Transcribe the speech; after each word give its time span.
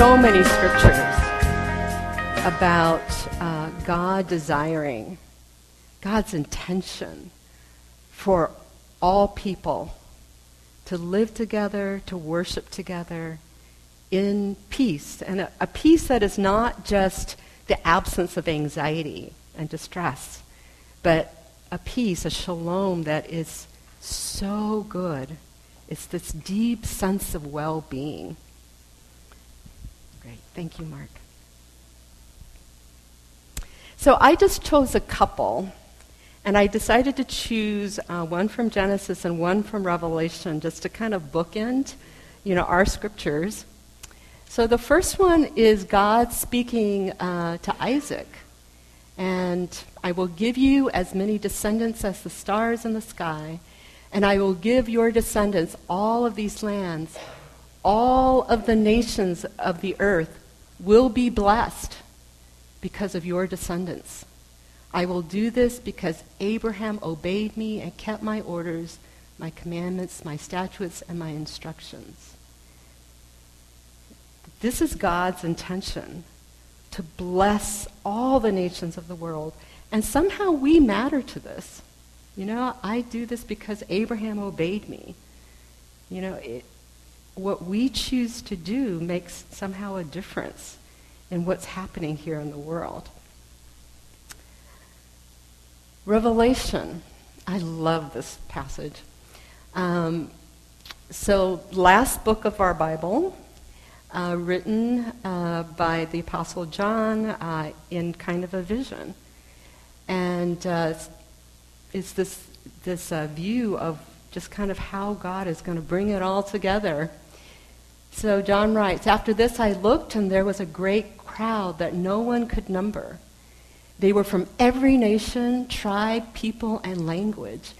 So 0.00 0.16
many 0.16 0.42
scriptures 0.42 1.14
about 2.46 3.02
uh, 3.38 3.68
God 3.84 4.28
desiring, 4.28 5.18
God's 6.00 6.32
intention 6.32 7.30
for 8.10 8.50
all 9.02 9.28
people 9.28 9.94
to 10.86 10.96
live 10.96 11.34
together, 11.34 12.00
to 12.06 12.16
worship 12.16 12.70
together 12.70 13.40
in 14.10 14.56
peace, 14.70 15.20
and 15.20 15.42
a, 15.42 15.52
a 15.60 15.66
peace 15.66 16.06
that 16.06 16.22
is 16.22 16.38
not 16.38 16.86
just 16.86 17.36
the 17.66 17.86
absence 17.86 18.38
of 18.38 18.48
anxiety 18.48 19.34
and 19.54 19.68
distress, 19.68 20.42
but 21.02 21.52
a 21.70 21.76
peace, 21.76 22.24
a 22.24 22.30
shalom 22.30 23.02
that 23.02 23.28
is 23.28 23.66
so 24.00 24.86
good. 24.88 25.36
It's 25.88 26.06
this 26.06 26.32
deep 26.32 26.86
sense 26.86 27.34
of 27.34 27.46
well 27.46 27.84
being. 27.90 28.38
Thank 30.54 30.78
you, 30.78 30.86
Mark. 30.86 31.08
So 33.96 34.16
I 34.20 34.34
just 34.34 34.62
chose 34.62 34.94
a 34.94 35.00
couple, 35.00 35.72
and 36.44 36.56
I 36.56 36.66
decided 36.66 37.16
to 37.16 37.24
choose 37.24 38.00
uh, 38.08 38.24
one 38.24 38.48
from 38.48 38.70
Genesis 38.70 39.24
and 39.24 39.38
one 39.38 39.62
from 39.62 39.84
Revelation 39.84 40.60
just 40.60 40.82
to 40.82 40.88
kind 40.88 41.12
of 41.12 41.30
bookend, 41.30 41.94
you 42.42 42.54
know, 42.54 42.62
our 42.62 42.86
scriptures. 42.86 43.66
So 44.48 44.66
the 44.66 44.78
first 44.78 45.18
one 45.18 45.44
is 45.54 45.84
God 45.84 46.32
speaking 46.32 47.12
uh, 47.12 47.58
to 47.58 47.76
Isaac. 47.78 48.26
And 49.18 49.68
I 50.02 50.12
will 50.12 50.28
give 50.28 50.56
you 50.56 50.88
as 50.90 51.14
many 51.14 51.36
descendants 51.36 52.04
as 52.04 52.22
the 52.22 52.30
stars 52.30 52.86
in 52.86 52.94
the 52.94 53.02
sky, 53.02 53.60
and 54.10 54.24
I 54.24 54.38
will 54.38 54.54
give 54.54 54.88
your 54.88 55.12
descendants 55.12 55.76
all 55.90 56.24
of 56.24 56.36
these 56.36 56.62
lands. 56.62 57.18
All 57.84 58.42
of 58.42 58.64
the 58.64 58.76
nations 58.76 59.44
of 59.58 59.82
the 59.82 59.94
earth 60.00 60.39
will 60.82 61.08
be 61.08 61.30
blessed 61.30 61.98
because 62.80 63.14
of 63.14 63.26
your 63.26 63.46
descendants. 63.46 64.24
I 64.92 65.04
will 65.04 65.22
do 65.22 65.50
this 65.50 65.78
because 65.78 66.24
Abraham 66.40 66.98
obeyed 67.02 67.56
me 67.56 67.80
and 67.80 67.96
kept 67.96 68.22
my 68.22 68.40
orders, 68.40 68.98
my 69.38 69.50
commandments, 69.50 70.24
my 70.24 70.36
statutes, 70.36 71.02
and 71.08 71.18
my 71.18 71.28
instructions. 71.28 72.34
This 74.60 74.82
is 74.82 74.94
God's 74.94 75.44
intention 75.44 76.24
to 76.90 77.02
bless 77.02 77.86
all 78.04 78.40
the 78.40 78.52
nations 78.52 78.96
of 78.96 79.08
the 79.08 79.14
world. 79.14 79.54
And 79.92 80.04
somehow 80.04 80.50
we 80.50 80.80
matter 80.80 81.22
to 81.22 81.40
this. 81.40 81.82
You 82.36 82.46
know, 82.46 82.76
I 82.82 83.02
do 83.02 83.26
this 83.26 83.44
because 83.44 83.82
Abraham 83.88 84.38
obeyed 84.38 84.88
me. 84.88 85.14
You 86.08 86.22
know, 86.22 86.34
it, 86.34 86.64
what 87.42 87.64
we 87.64 87.88
choose 87.88 88.42
to 88.42 88.56
do 88.56 89.00
makes 89.00 89.44
somehow 89.50 89.96
a 89.96 90.04
difference 90.04 90.76
in 91.30 91.44
what's 91.44 91.64
happening 91.64 92.16
here 92.16 92.40
in 92.40 92.50
the 92.50 92.58
world. 92.58 93.08
Revelation. 96.06 97.02
I 97.46 97.58
love 97.58 98.12
this 98.12 98.38
passage. 98.48 99.00
Um, 99.74 100.30
so, 101.10 101.60
last 101.72 102.24
book 102.24 102.44
of 102.44 102.60
our 102.60 102.74
Bible, 102.74 103.36
uh, 104.12 104.36
written 104.38 105.12
uh, 105.24 105.64
by 105.76 106.06
the 106.06 106.20
Apostle 106.20 106.66
John 106.66 107.26
uh, 107.26 107.72
in 107.90 108.12
kind 108.14 108.44
of 108.44 108.54
a 108.54 108.62
vision. 108.62 109.14
And 110.08 110.64
uh, 110.66 110.94
it's 111.92 112.12
this, 112.12 112.44
this 112.84 113.12
uh, 113.12 113.28
view 113.28 113.78
of 113.78 114.00
just 114.30 114.50
kind 114.50 114.70
of 114.70 114.78
how 114.78 115.14
God 115.14 115.46
is 115.46 115.60
going 115.60 115.76
to 115.76 115.82
bring 115.82 116.08
it 116.08 116.22
all 116.22 116.42
together. 116.42 117.10
So 118.10 118.42
John 118.42 118.74
writes 118.74 119.06
After 119.06 119.32
this 119.32 119.60
I 119.60 119.72
looked, 119.72 120.14
and 120.14 120.30
there 120.30 120.44
was 120.44 120.60
a 120.60 120.66
great 120.66 121.18
crowd 121.18 121.78
that 121.78 121.94
no 121.94 122.20
one 122.20 122.46
could 122.46 122.68
number. 122.68 123.18
They 123.98 124.12
were 124.12 124.24
from 124.24 124.46
every 124.58 124.96
nation, 124.96 125.68
tribe, 125.68 126.32
people, 126.34 126.80
and 126.84 127.06
language. 127.06 127.72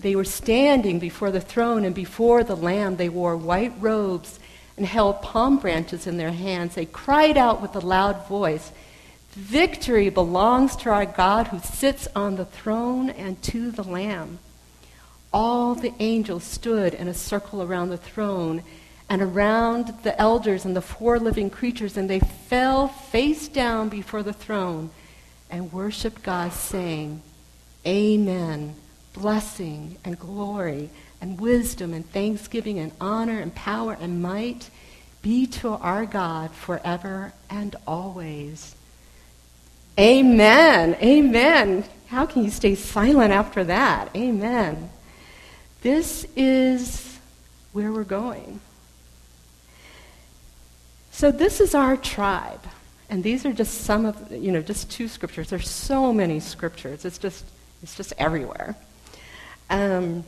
They 0.00 0.16
were 0.16 0.24
standing 0.24 0.98
before 0.98 1.30
the 1.30 1.40
throne 1.40 1.84
and 1.84 1.94
before 1.94 2.44
the 2.44 2.56
Lamb. 2.56 2.96
They 2.96 3.08
wore 3.08 3.36
white 3.36 3.72
robes 3.80 4.38
and 4.76 4.86
held 4.86 5.22
palm 5.22 5.58
branches 5.58 6.06
in 6.06 6.16
their 6.16 6.32
hands. 6.32 6.74
They 6.74 6.86
cried 6.86 7.36
out 7.36 7.62
with 7.62 7.74
a 7.76 7.80
loud 7.80 8.26
voice 8.28 8.72
Victory 9.36 10.08
belongs 10.08 10.76
to 10.76 10.88
our 10.88 11.04
God 11.04 11.48
who 11.48 11.58
sits 11.60 12.08
on 12.16 12.36
the 12.36 12.46
throne 12.46 13.10
and 13.10 13.40
to 13.42 13.70
the 13.70 13.84
Lamb. 13.84 14.38
All 15.30 15.74
the 15.74 15.92
angels 15.98 16.42
stood 16.42 16.94
in 16.94 17.06
a 17.06 17.12
circle 17.12 17.62
around 17.62 17.90
the 17.90 17.98
throne 17.98 18.62
and 19.08 19.22
around 19.22 19.94
the 20.02 20.20
elders 20.20 20.64
and 20.64 20.74
the 20.74 20.82
four 20.82 21.18
living 21.18 21.50
creatures, 21.50 21.96
and 21.96 22.10
they 22.10 22.20
fell 22.20 22.88
face 22.88 23.48
down 23.48 23.88
before 23.88 24.22
the 24.22 24.32
throne 24.32 24.90
and 25.50 25.72
worshiped 25.72 26.22
God, 26.22 26.52
saying, 26.52 27.22
Amen. 27.86 28.74
Blessing 29.14 29.96
and 30.04 30.18
glory 30.18 30.90
and 31.20 31.40
wisdom 31.40 31.94
and 31.94 32.08
thanksgiving 32.10 32.78
and 32.78 32.92
honor 33.00 33.40
and 33.40 33.54
power 33.54 33.96
and 33.98 34.20
might 34.20 34.68
be 35.22 35.46
to 35.46 35.70
our 35.70 36.04
God 36.04 36.50
forever 36.50 37.32
and 37.48 37.74
always. 37.86 38.74
Amen. 39.98 40.94
Amen. 41.02 41.84
How 42.08 42.26
can 42.26 42.44
you 42.44 42.50
stay 42.50 42.74
silent 42.74 43.32
after 43.32 43.64
that? 43.64 44.14
Amen. 44.14 44.90
This 45.80 46.26
is 46.36 47.18
where 47.72 47.90
we're 47.90 48.04
going. 48.04 48.60
So 51.16 51.30
this 51.30 51.62
is 51.62 51.74
our 51.74 51.96
tribe. 51.96 52.60
And 53.08 53.24
these 53.24 53.46
are 53.46 53.52
just 53.54 53.84
some 53.84 54.04
of, 54.04 54.30
you 54.30 54.52
know, 54.52 54.60
just 54.60 54.90
two 54.90 55.08
scriptures. 55.08 55.48
There's 55.48 55.70
so 55.70 56.12
many 56.12 56.40
scriptures. 56.40 57.06
It's 57.06 57.16
just, 57.16 57.42
it's 57.82 57.96
just 57.96 58.12
everywhere. 58.18 58.76
Um, 59.70 60.24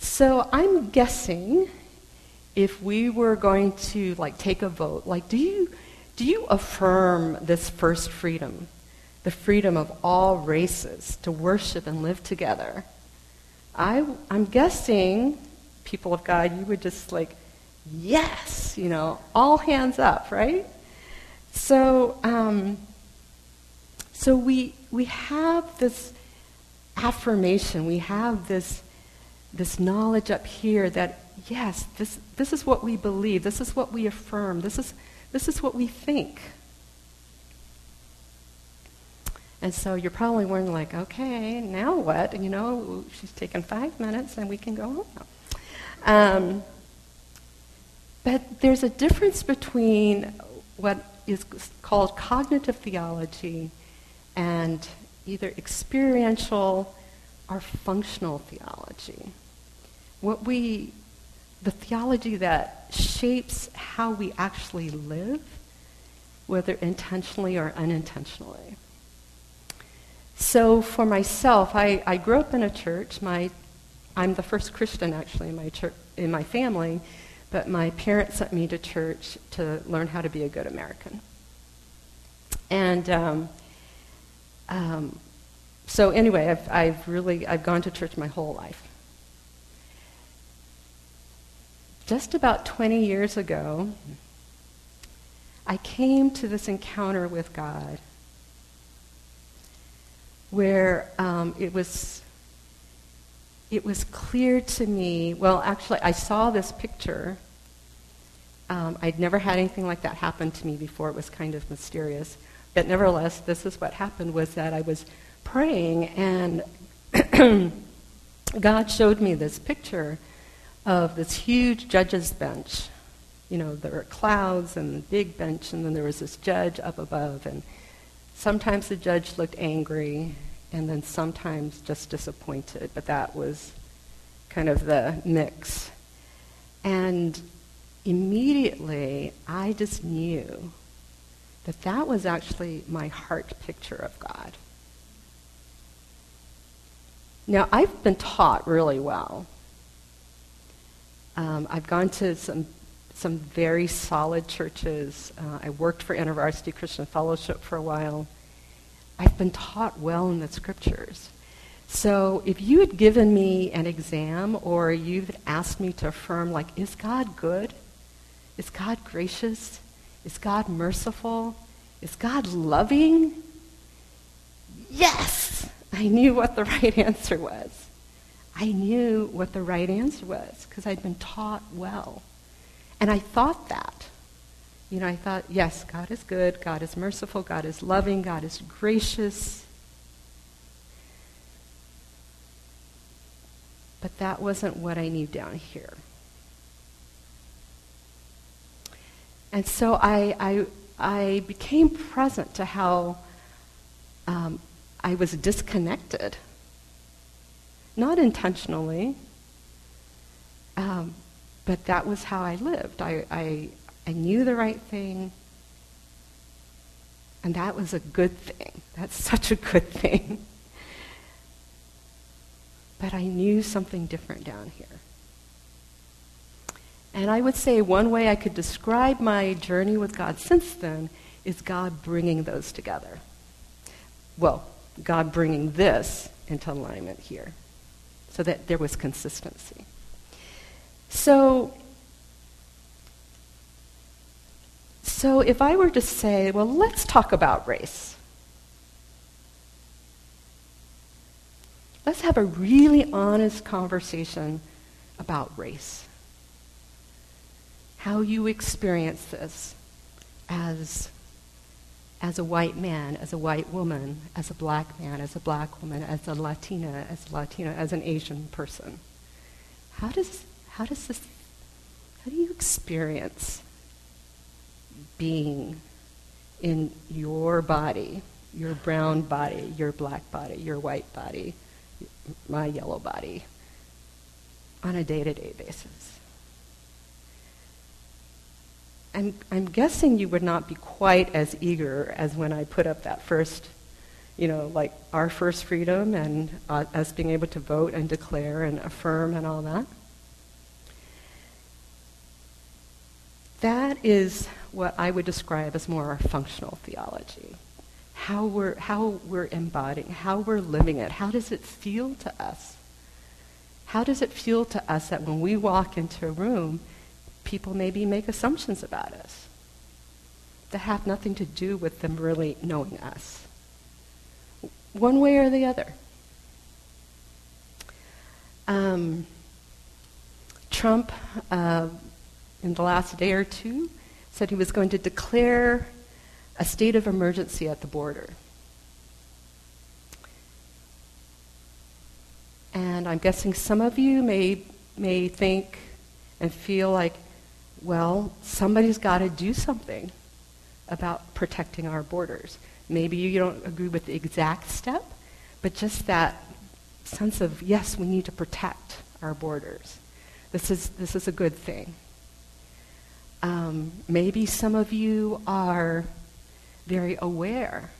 So 0.00 0.48
I'm 0.52 0.88
guessing 0.88 1.68
if 2.56 2.82
we 2.82 3.10
were 3.10 3.36
going 3.36 3.72
to 3.92 4.14
like 4.16 4.38
take 4.38 4.62
a 4.62 4.68
vote, 4.68 5.06
like 5.06 5.28
do 5.28 5.36
you 5.36 5.70
do 6.16 6.24
you 6.24 6.44
affirm 6.46 7.38
this 7.40 7.70
first 7.70 8.10
freedom, 8.10 8.68
the 9.22 9.30
freedom 9.30 9.76
of 9.76 9.90
all 10.04 10.38
races 10.38 11.16
to 11.22 11.30
worship 11.30 11.86
and 11.86 12.02
live 12.02 12.22
together? 12.22 12.84
I 13.74 14.04
I'm 14.30 14.44
guessing 14.44 15.38
people 15.90 16.14
of 16.14 16.22
God, 16.24 16.56
you 16.56 16.64
would 16.64 16.80
just 16.80 17.12
like 17.12 17.36
yes, 17.92 18.76
you 18.76 18.88
know, 18.88 19.18
all 19.34 19.58
hands 19.58 19.98
up, 19.98 20.30
right? 20.30 20.66
So 21.52 22.18
um, 22.22 22.78
so 24.12 24.36
we 24.36 24.74
we 24.90 25.06
have 25.06 25.78
this 25.78 26.12
affirmation, 26.96 27.86
we 27.86 27.98
have 27.98 28.48
this 28.48 28.82
this 29.52 29.80
knowledge 29.80 30.30
up 30.30 30.46
here 30.46 30.88
that, 30.90 31.18
yes, 31.48 31.84
this, 31.98 32.18
this 32.36 32.52
is 32.52 32.64
what 32.64 32.84
we 32.84 32.96
believe, 32.96 33.42
this 33.42 33.60
is 33.60 33.74
what 33.74 33.92
we 33.92 34.06
affirm, 34.06 34.60
this 34.60 34.78
is, 34.78 34.94
this 35.32 35.48
is 35.48 35.62
what 35.62 35.74
we 35.74 35.86
think. 35.86 36.40
And 39.62 39.74
so 39.74 39.94
you're 39.94 40.10
probably 40.10 40.46
wondering, 40.46 40.72
like, 40.72 40.94
okay, 40.94 41.60
now 41.60 41.96
what? 41.96 42.40
You 42.40 42.48
know, 42.48 43.04
she's 43.12 43.32
taken 43.32 43.62
five 43.62 43.98
minutes 44.00 44.38
and 44.38 44.48
we 44.48 44.56
can 44.56 44.74
go 44.74 44.84
home 44.84 45.06
Um, 46.04 46.62
but 48.24 48.60
there's 48.60 48.82
a 48.82 48.88
difference 48.88 49.42
between 49.42 50.34
what 50.76 51.04
is 51.26 51.44
called 51.82 52.16
cognitive 52.16 52.76
theology 52.76 53.70
and 54.36 54.86
either 55.26 55.52
experiential 55.56 56.94
or 57.48 57.60
functional 57.60 58.38
theology 58.38 59.32
what 60.20 60.44
we, 60.44 60.92
the 61.62 61.70
theology 61.70 62.36
that 62.36 62.86
shapes 62.90 63.70
how 63.74 64.10
we 64.12 64.32
actually 64.36 64.90
live, 64.90 65.42
whether 66.46 66.74
intentionally 66.74 67.56
or 67.56 67.72
unintentionally. 67.76 68.76
So 70.36 70.82
for 70.82 71.04
myself, 71.04 71.74
I, 71.74 72.02
I 72.06 72.16
grew 72.16 72.38
up 72.38 72.54
in 72.54 72.62
a 72.62 72.70
church. 72.70 73.20
My, 73.20 73.50
I'm 74.16 74.34
the 74.34 74.42
first 74.42 74.72
Christian 74.72 75.12
actually 75.12 75.48
in 75.48 75.56
my, 75.56 75.68
church, 75.68 75.94
in 76.16 76.30
my 76.30 76.42
family, 76.42 77.00
but 77.50 77.68
my 77.68 77.90
parents 77.90 78.36
sent 78.36 78.52
me 78.52 78.66
to 78.68 78.78
church 78.78 79.38
to 79.52 79.82
learn 79.86 80.08
how 80.08 80.20
to 80.20 80.28
be 80.28 80.42
a 80.44 80.48
good 80.48 80.66
American. 80.66 81.20
And 82.70 83.08
um, 83.10 83.48
um, 84.68 85.18
so 85.86 86.10
anyway, 86.10 86.48
I've, 86.48 86.70
I've 86.70 87.08
really, 87.08 87.46
I've 87.46 87.62
gone 87.62 87.82
to 87.82 87.90
church 87.90 88.16
my 88.16 88.26
whole 88.26 88.54
life. 88.54 88.86
just 92.10 92.34
about 92.34 92.66
20 92.66 93.06
years 93.06 93.36
ago, 93.36 93.88
I 95.64 95.76
came 95.76 96.32
to 96.32 96.48
this 96.48 96.66
encounter 96.66 97.28
with 97.28 97.52
God 97.52 98.00
where 100.50 101.08
um, 101.20 101.54
it 101.56 101.72
was 101.72 102.20
it 103.70 103.84
was 103.84 104.04
clear 104.04 104.60
to 104.60 104.86
me. 104.86 105.34
Well, 105.34 105.62
actually, 105.62 106.00
I 106.00 106.10
saw 106.12 106.50
this 106.50 106.72
picture. 106.72 107.36
Um, 108.68 108.98
I'd 109.00 109.18
never 109.18 109.38
had 109.38 109.58
anything 109.58 109.86
like 109.86 110.02
that 110.02 110.16
happen 110.16 110.50
to 110.50 110.66
me 110.66 110.76
before. 110.76 111.08
It 111.08 111.14
was 111.14 111.30
kind 111.30 111.54
of 111.54 111.68
mysterious. 111.70 112.36
But 112.74 112.86
nevertheless, 112.86 113.40
this 113.40 113.66
is 113.66 113.80
what 113.80 113.94
happened 113.94 114.34
was 114.34 114.54
that 114.54 114.72
I 114.72 114.80
was 114.80 115.06
praying 115.44 116.08
and 116.08 116.62
God 118.60 118.90
showed 118.90 119.20
me 119.20 119.34
this 119.34 119.58
picture 119.58 120.18
of 120.86 121.16
this 121.16 121.32
huge 121.32 121.88
judge's 121.88 122.32
bench. 122.32 122.88
You 123.48 123.58
know, 123.58 123.74
there 123.74 123.92
were 123.92 124.04
clouds 124.04 124.76
and 124.76 124.94
the 124.94 125.00
big 125.00 125.36
bench, 125.36 125.72
and 125.72 125.84
then 125.84 125.92
there 125.92 126.04
was 126.04 126.20
this 126.20 126.36
judge 126.36 126.78
up 126.80 126.98
above. 126.98 127.46
And 127.46 127.62
sometimes 128.34 128.88
the 128.88 128.96
judge 128.96 129.38
looked 129.38 129.56
angry, 129.58 130.34
and 130.72 130.88
then 130.88 131.02
sometimes 131.02 131.80
just 131.80 132.10
disappointed, 132.10 132.90
but 132.94 133.06
that 133.06 133.34
was 133.34 133.72
kind 134.48 134.68
of 134.68 134.84
the 134.84 135.20
mix. 135.24 135.90
And 136.84 137.40
immediately, 138.04 139.32
I 139.46 139.72
just 139.72 140.04
knew 140.04 140.72
that 141.64 141.82
that 141.82 142.06
was 142.06 142.24
actually 142.24 142.84
my 142.88 143.08
heart 143.08 143.52
picture 143.66 143.96
of 143.96 144.18
God. 144.18 144.52
Now, 147.46 147.68
I've 147.72 148.02
been 148.04 148.14
taught 148.14 148.66
really 148.66 149.00
well. 149.00 149.46
Um, 151.36 151.66
I've 151.70 151.86
gone 151.86 152.08
to 152.10 152.36
some, 152.36 152.66
some 153.14 153.38
very 153.38 153.86
solid 153.86 154.46
churches. 154.46 155.32
Uh, 155.38 155.58
I 155.62 155.70
worked 155.70 156.02
for 156.02 156.14
InterVarsity 156.14 156.74
Christian 156.74 157.06
Fellowship 157.06 157.60
for 157.60 157.76
a 157.76 157.82
while. 157.82 158.26
I've 159.20 159.36
been 159.36 159.50
taught 159.50 160.00
well 160.00 160.30
in 160.30 160.40
the 160.40 160.48
scriptures. 160.48 161.28
So 161.88 162.42
if 162.46 162.58
you 162.62 162.80
had 162.80 162.96
given 162.96 163.34
me 163.34 163.70
an 163.70 163.86
exam 163.86 164.56
or 164.62 164.90
you 164.92 165.20
had 165.20 165.36
asked 165.46 165.78
me 165.78 165.92
to 165.94 166.08
affirm, 166.08 166.52
like, 166.52 166.68
is 166.74 166.94
God 166.94 167.36
good? 167.36 167.74
Is 168.56 168.70
God 168.70 168.96
gracious? 169.04 169.78
Is 170.24 170.38
God 170.38 170.70
merciful? 170.70 171.54
Is 172.00 172.16
God 172.16 172.46
loving? 172.46 173.34
Yes! 174.90 175.68
I 175.92 176.08
knew 176.08 176.32
what 176.32 176.56
the 176.56 176.64
right 176.82 176.96
answer 176.96 177.36
was. 177.36 177.88
I 178.56 178.72
knew 178.72 179.28
what 179.32 179.52
the 179.52 179.60
right 179.60 179.90
answer 179.90 180.24
was 180.24 180.66
because 180.66 180.86
I'd 180.86 181.02
been 181.02 181.16
taught 181.16 181.62
well. 181.74 182.22
And 182.98 183.10
I 183.10 183.18
thought 183.18 183.68
that. 183.68 183.99
You 184.90 184.98
know, 184.98 185.06
I 185.06 185.14
thought, 185.14 185.44
yes, 185.48 185.84
God 185.84 186.10
is 186.10 186.24
good, 186.24 186.60
God 186.60 186.82
is 186.82 186.96
merciful, 186.96 187.42
God 187.42 187.64
is 187.64 187.80
loving, 187.80 188.22
God 188.22 188.42
is 188.42 188.60
gracious. 188.68 189.64
But 194.00 194.18
that 194.18 194.42
wasn't 194.42 194.76
what 194.76 194.98
I 194.98 195.08
knew 195.08 195.26
down 195.26 195.54
here. 195.54 195.92
And 199.52 199.66
so 199.66 199.94
I, 199.94 200.34
I, 200.40 200.66
I 200.98 201.44
became 201.46 201.90
present 201.90 202.54
to 202.54 202.64
how 202.64 203.18
um, 204.26 204.60
I 205.02 205.14
was 205.14 205.32
disconnected. 205.32 206.36
Not 207.96 208.18
intentionally, 208.18 209.16
um, 210.76 211.14
but 211.64 211.84
that 211.86 212.06
was 212.06 212.24
how 212.24 212.42
I 212.42 212.56
lived. 212.56 213.02
I, 213.02 213.26
I, 213.30 213.68
I 214.06 214.12
knew 214.12 214.44
the 214.44 214.56
right 214.56 214.80
thing. 214.80 215.32
And 217.42 217.54
that 217.54 217.74
was 217.74 217.94
a 217.94 218.00
good 218.00 218.36
thing. 218.36 218.82
That's 218.96 219.22
such 219.30 219.50
a 219.50 219.56
good 219.56 219.88
thing. 219.88 220.44
But 222.98 223.14
I 223.14 223.24
knew 223.24 223.62
something 223.62 224.06
different 224.06 224.44
down 224.44 224.72
here. 224.76 224.86
And 227.12 227.30
I 227.30 227.40
would 227.40 227.56
say 227.56 227.80
one 227.80 228.10
way 228.10 228.28
I 228.28 228.36
could 228.36 228.54
describe 228.54 229.20
my 229.20 229.54
journey 229.54 229.96
with 229.96 230.16
God 230.16 230.38
since 230.38 230.74
then 230.74 231.10
is 231.44 231.60
God 231.60 232.02
bringing 232.02 232.44
those 232.44 232.72
together. 232.72 233.18
Well, 234.38 234.64
God 235.02 235.32
bringing 235.32 235.72
this 235.72 236.28
into 236.46 236.72
alignment 236.72 237.20
here 237.20 237.54
so 238.30 238.42
that 238.42 238.66
there 238.66 238.78
was 238.78 238.96
consistency. 238.96 239.84
So 241.08 241.74
So 245.10 245.40
if 245.40 245.60
I 245.60 245.76
were 245.76 245.90
to 245.90 246.00
say, 246.00 246.50
well, 246.50 246.66
let's 246.66 247.04
talk 247.04 247.32
about 247.32 247.68
race. 247.68 248.16
Let's 252.06 252.22
have 252.22 252.38
a 252.38 252.44
really 252.44 253.12
honest 253.12 253.62
conversation 253.62 254.62
about 255.18 255.52
race. 255.58 256.08
How 257.98 258.22
you 258.22 258.46
experience 258.46 259.22
this 259.26 259.74
as, 260.48 261.10
as 262.22 262.38
a 262.38 262.44
white 262.44 262.78
man, 262.78 263.16
as 263.16 263.34
a 263.34 263.38
white 263.38 263.68
woman, 263.70 264.22
as 264.34 264.48
a 264.48 264.54
black 264.54 264.98
man, 264.98 265.20
as 265.20 265.36
a 265.36 265.40
black 265.40 265.82
woman, 265.82 266.02
as 266.02 266.26
a 266.26 266.34
Latina, 266.34 267.06
as 267.10 267.30
a 267.30 267.34
Latino, 267.34 267.72
as 267.72 267.92
an 267.92 268.02
Asian 268.04 268.48
person. 268.52 269.00
How 269.96 270.08
does, 270.08 270.44
how 270.70 270.86
does 270.86 271.08
this, 271.08 271.20
how 272.24 272.30
do 272.30 272.36
you 272.38 272.50
experience 272.50 273.60
being 275.20 275.78
in 276.62 276.90
your 277.10 277.60
body, 277.60 278.22
your 278.54 278.74
brown 278.74 279.20
body, 279.20 279.74
your 279.76 279.92
black 279.92 280.28
body, 280.30 280.56
your 280.56 280.78
white 280.78 281.12
body, 281.12 281.52
my 282.48 282.64
yellow 282.64 282.98
body, 282.98 283.44
on 284.82 284.96
a 284.96 285.04
day 285.04 285.22
to 285.22 285.34
day 285.34 285.52
basis. 285.58 286.18
I'm, 289.14 289.34
I'm 289.52 289.66
guessing 289.66 290.18
you 290.18 290.28
would 290.28 290.42
not 290.42 290.66
be 290.66 290.74
quite 290.74 291.34
as 291.34 291.54
eager 291.60 292.14
as 292.16 292.34
when 292.34 292.50
I 292.50 292.64
put 292.64 292.86
up 292.86 293.02
that 293.02 293.20
first, 293.20 293.68
you 294.38 294.48
know, 294.48 294.68
like 294.68 294.94
our 295.12 295.28
first 295.28 295.66
freedom 295.66 296.14
and 296.14 296.48
uh, 296.70 296.86
us 296.94 297.12
being 297.12 297.28
able 297.28 297.48
to 297.48 297.60
vote 297.60 297.92
and 297.92 298.08
declare 298.08 298.62
and 298.64 298.78
affirm 298.78 299.34
and 299.34 299.46
all 299.46 299.60
that. 299.62 299.84
That 303.60 303.98
is 304.02 304.46
what 304.72 304.94
I 304.98 305.10
would 305.10 305.26
describe 305.26 305.74
as 305.74 305.88
more 305.88 306.06
our 306.06 306.18
functional 306.18 306.78
theology. 306.82 307.56
How 308.14 308.46
we're, 308.46 308.78
how 308.78 309.20
we're 309.24 309.48
embodying, 309.50 310.10
how 310.10 310.40
we're 310.40 310.60
living 310.60 310.98
it. 310.98 311.12
How 311.12 311.30
does 311.30 311.52
it 311.52 311.60
feel 311.60 312.14
to 312.16 312.42
us? 312.42 312.76
How 313.86 314.04
does 314.04 314.22
it 314.22 314.32
feel 314.32 314.64
to 314.66 314.90
us 314.90 315.08
that 315.08 315.22
when 315.22 315.40
we 315.40 315.56
walk 315.56 315.98
into 315.98 316.28
a 316.28 316.30
room, 316.30 316.80
people 317.44 317.74
maybe 317.74 318.06
make 318.06 318.28
assumptions 318.28 318.82
about 318.82 319.12
us 319.12 319.48
that 320.70 320.78
have 320.78 321.06
nothing 321.06 321.34
to 321.34 321.44
do 321.44 321.76
with 321.76 322.00
them 322.00 322.16
really 322.16 322.56
knowing 322.62 322.98
us? 322.98 323.46
One 324.92 325.20
way 325.20 325.38
or 325.38 325.50
the 325.50 325.64
other. 325.64 325.94
Um, 328.68 329.26
Trump 330.70 331.10
uh, 331.50 331.88
in 332.62 332.74
the 332.74 332.82
last 332.82 333.16
day 333.16 333.32
or 333.32 333.44
two 333.44 333.90
said 334.30 334.50
he 334.50 334.56
was 334.56 334.72
going 334.72 334.88
to 334.90 334.98
declare 334.98 335.86
a 336.58 336.64
state 336.64 336.94
of 336.94 337.06
emergency 337.06 337.68
at 337.68 337.80
the 337.80 337.86
border. 337.86 338.28
And 342.72 343.08
I'm 343.08 343.18
guessing 343.18 343.54
some 343.54 343.80
of 343.80 343.98
you 343.98 344.22
may, 344.22 344.62
may 344.96 345.28
think 345.28 345.78
and 346.38 346.52
feel 346.52 346.92
like, 346.92 347.14
well, 347.82 348.32
somebody's 348.42 348.98
got 348.98 349.18
to 349.18 349.28
do 349.28 349.52
something 349.52 350.12
about 350.88 351.34
protecting 351.34 351.86
our 351.86 352.02
borders. 352.02 352.58
Maybe 352.88 353.16
you 353.16 353.38
don't 353.38 353.66
agree 353.66 353.88
with 353.88 354.06
the 354.06 354.14
exact 354.14 354.70
step, 354.70 355.04
but 355.62 355.74
just 355.74 356.06
that 356.06 356.44
sense 357.04 357.40
of, 357.40 357.62
yes, 357.62 357.96
we 357.96 358.06
need 358.06 358.24
to 358.26 358.32
protect 358.32 358.98
our 359.22 359.34
borders. 359.34 359.98
This 360.52 360.70
is, 360.70 360.90
this 360.90 361.16
is 361.16 361.26
a 361.26 361.32
good 361.32 361.54
thing. 361.54 361.94
Um, 363.42 363.92
maybe 364.06 364.44
some 364.46 364.74
of 364.74 364.92
you 364.92 365.40
are 365.46 366.04
very 366.86 367.16
aware 367.20 367.90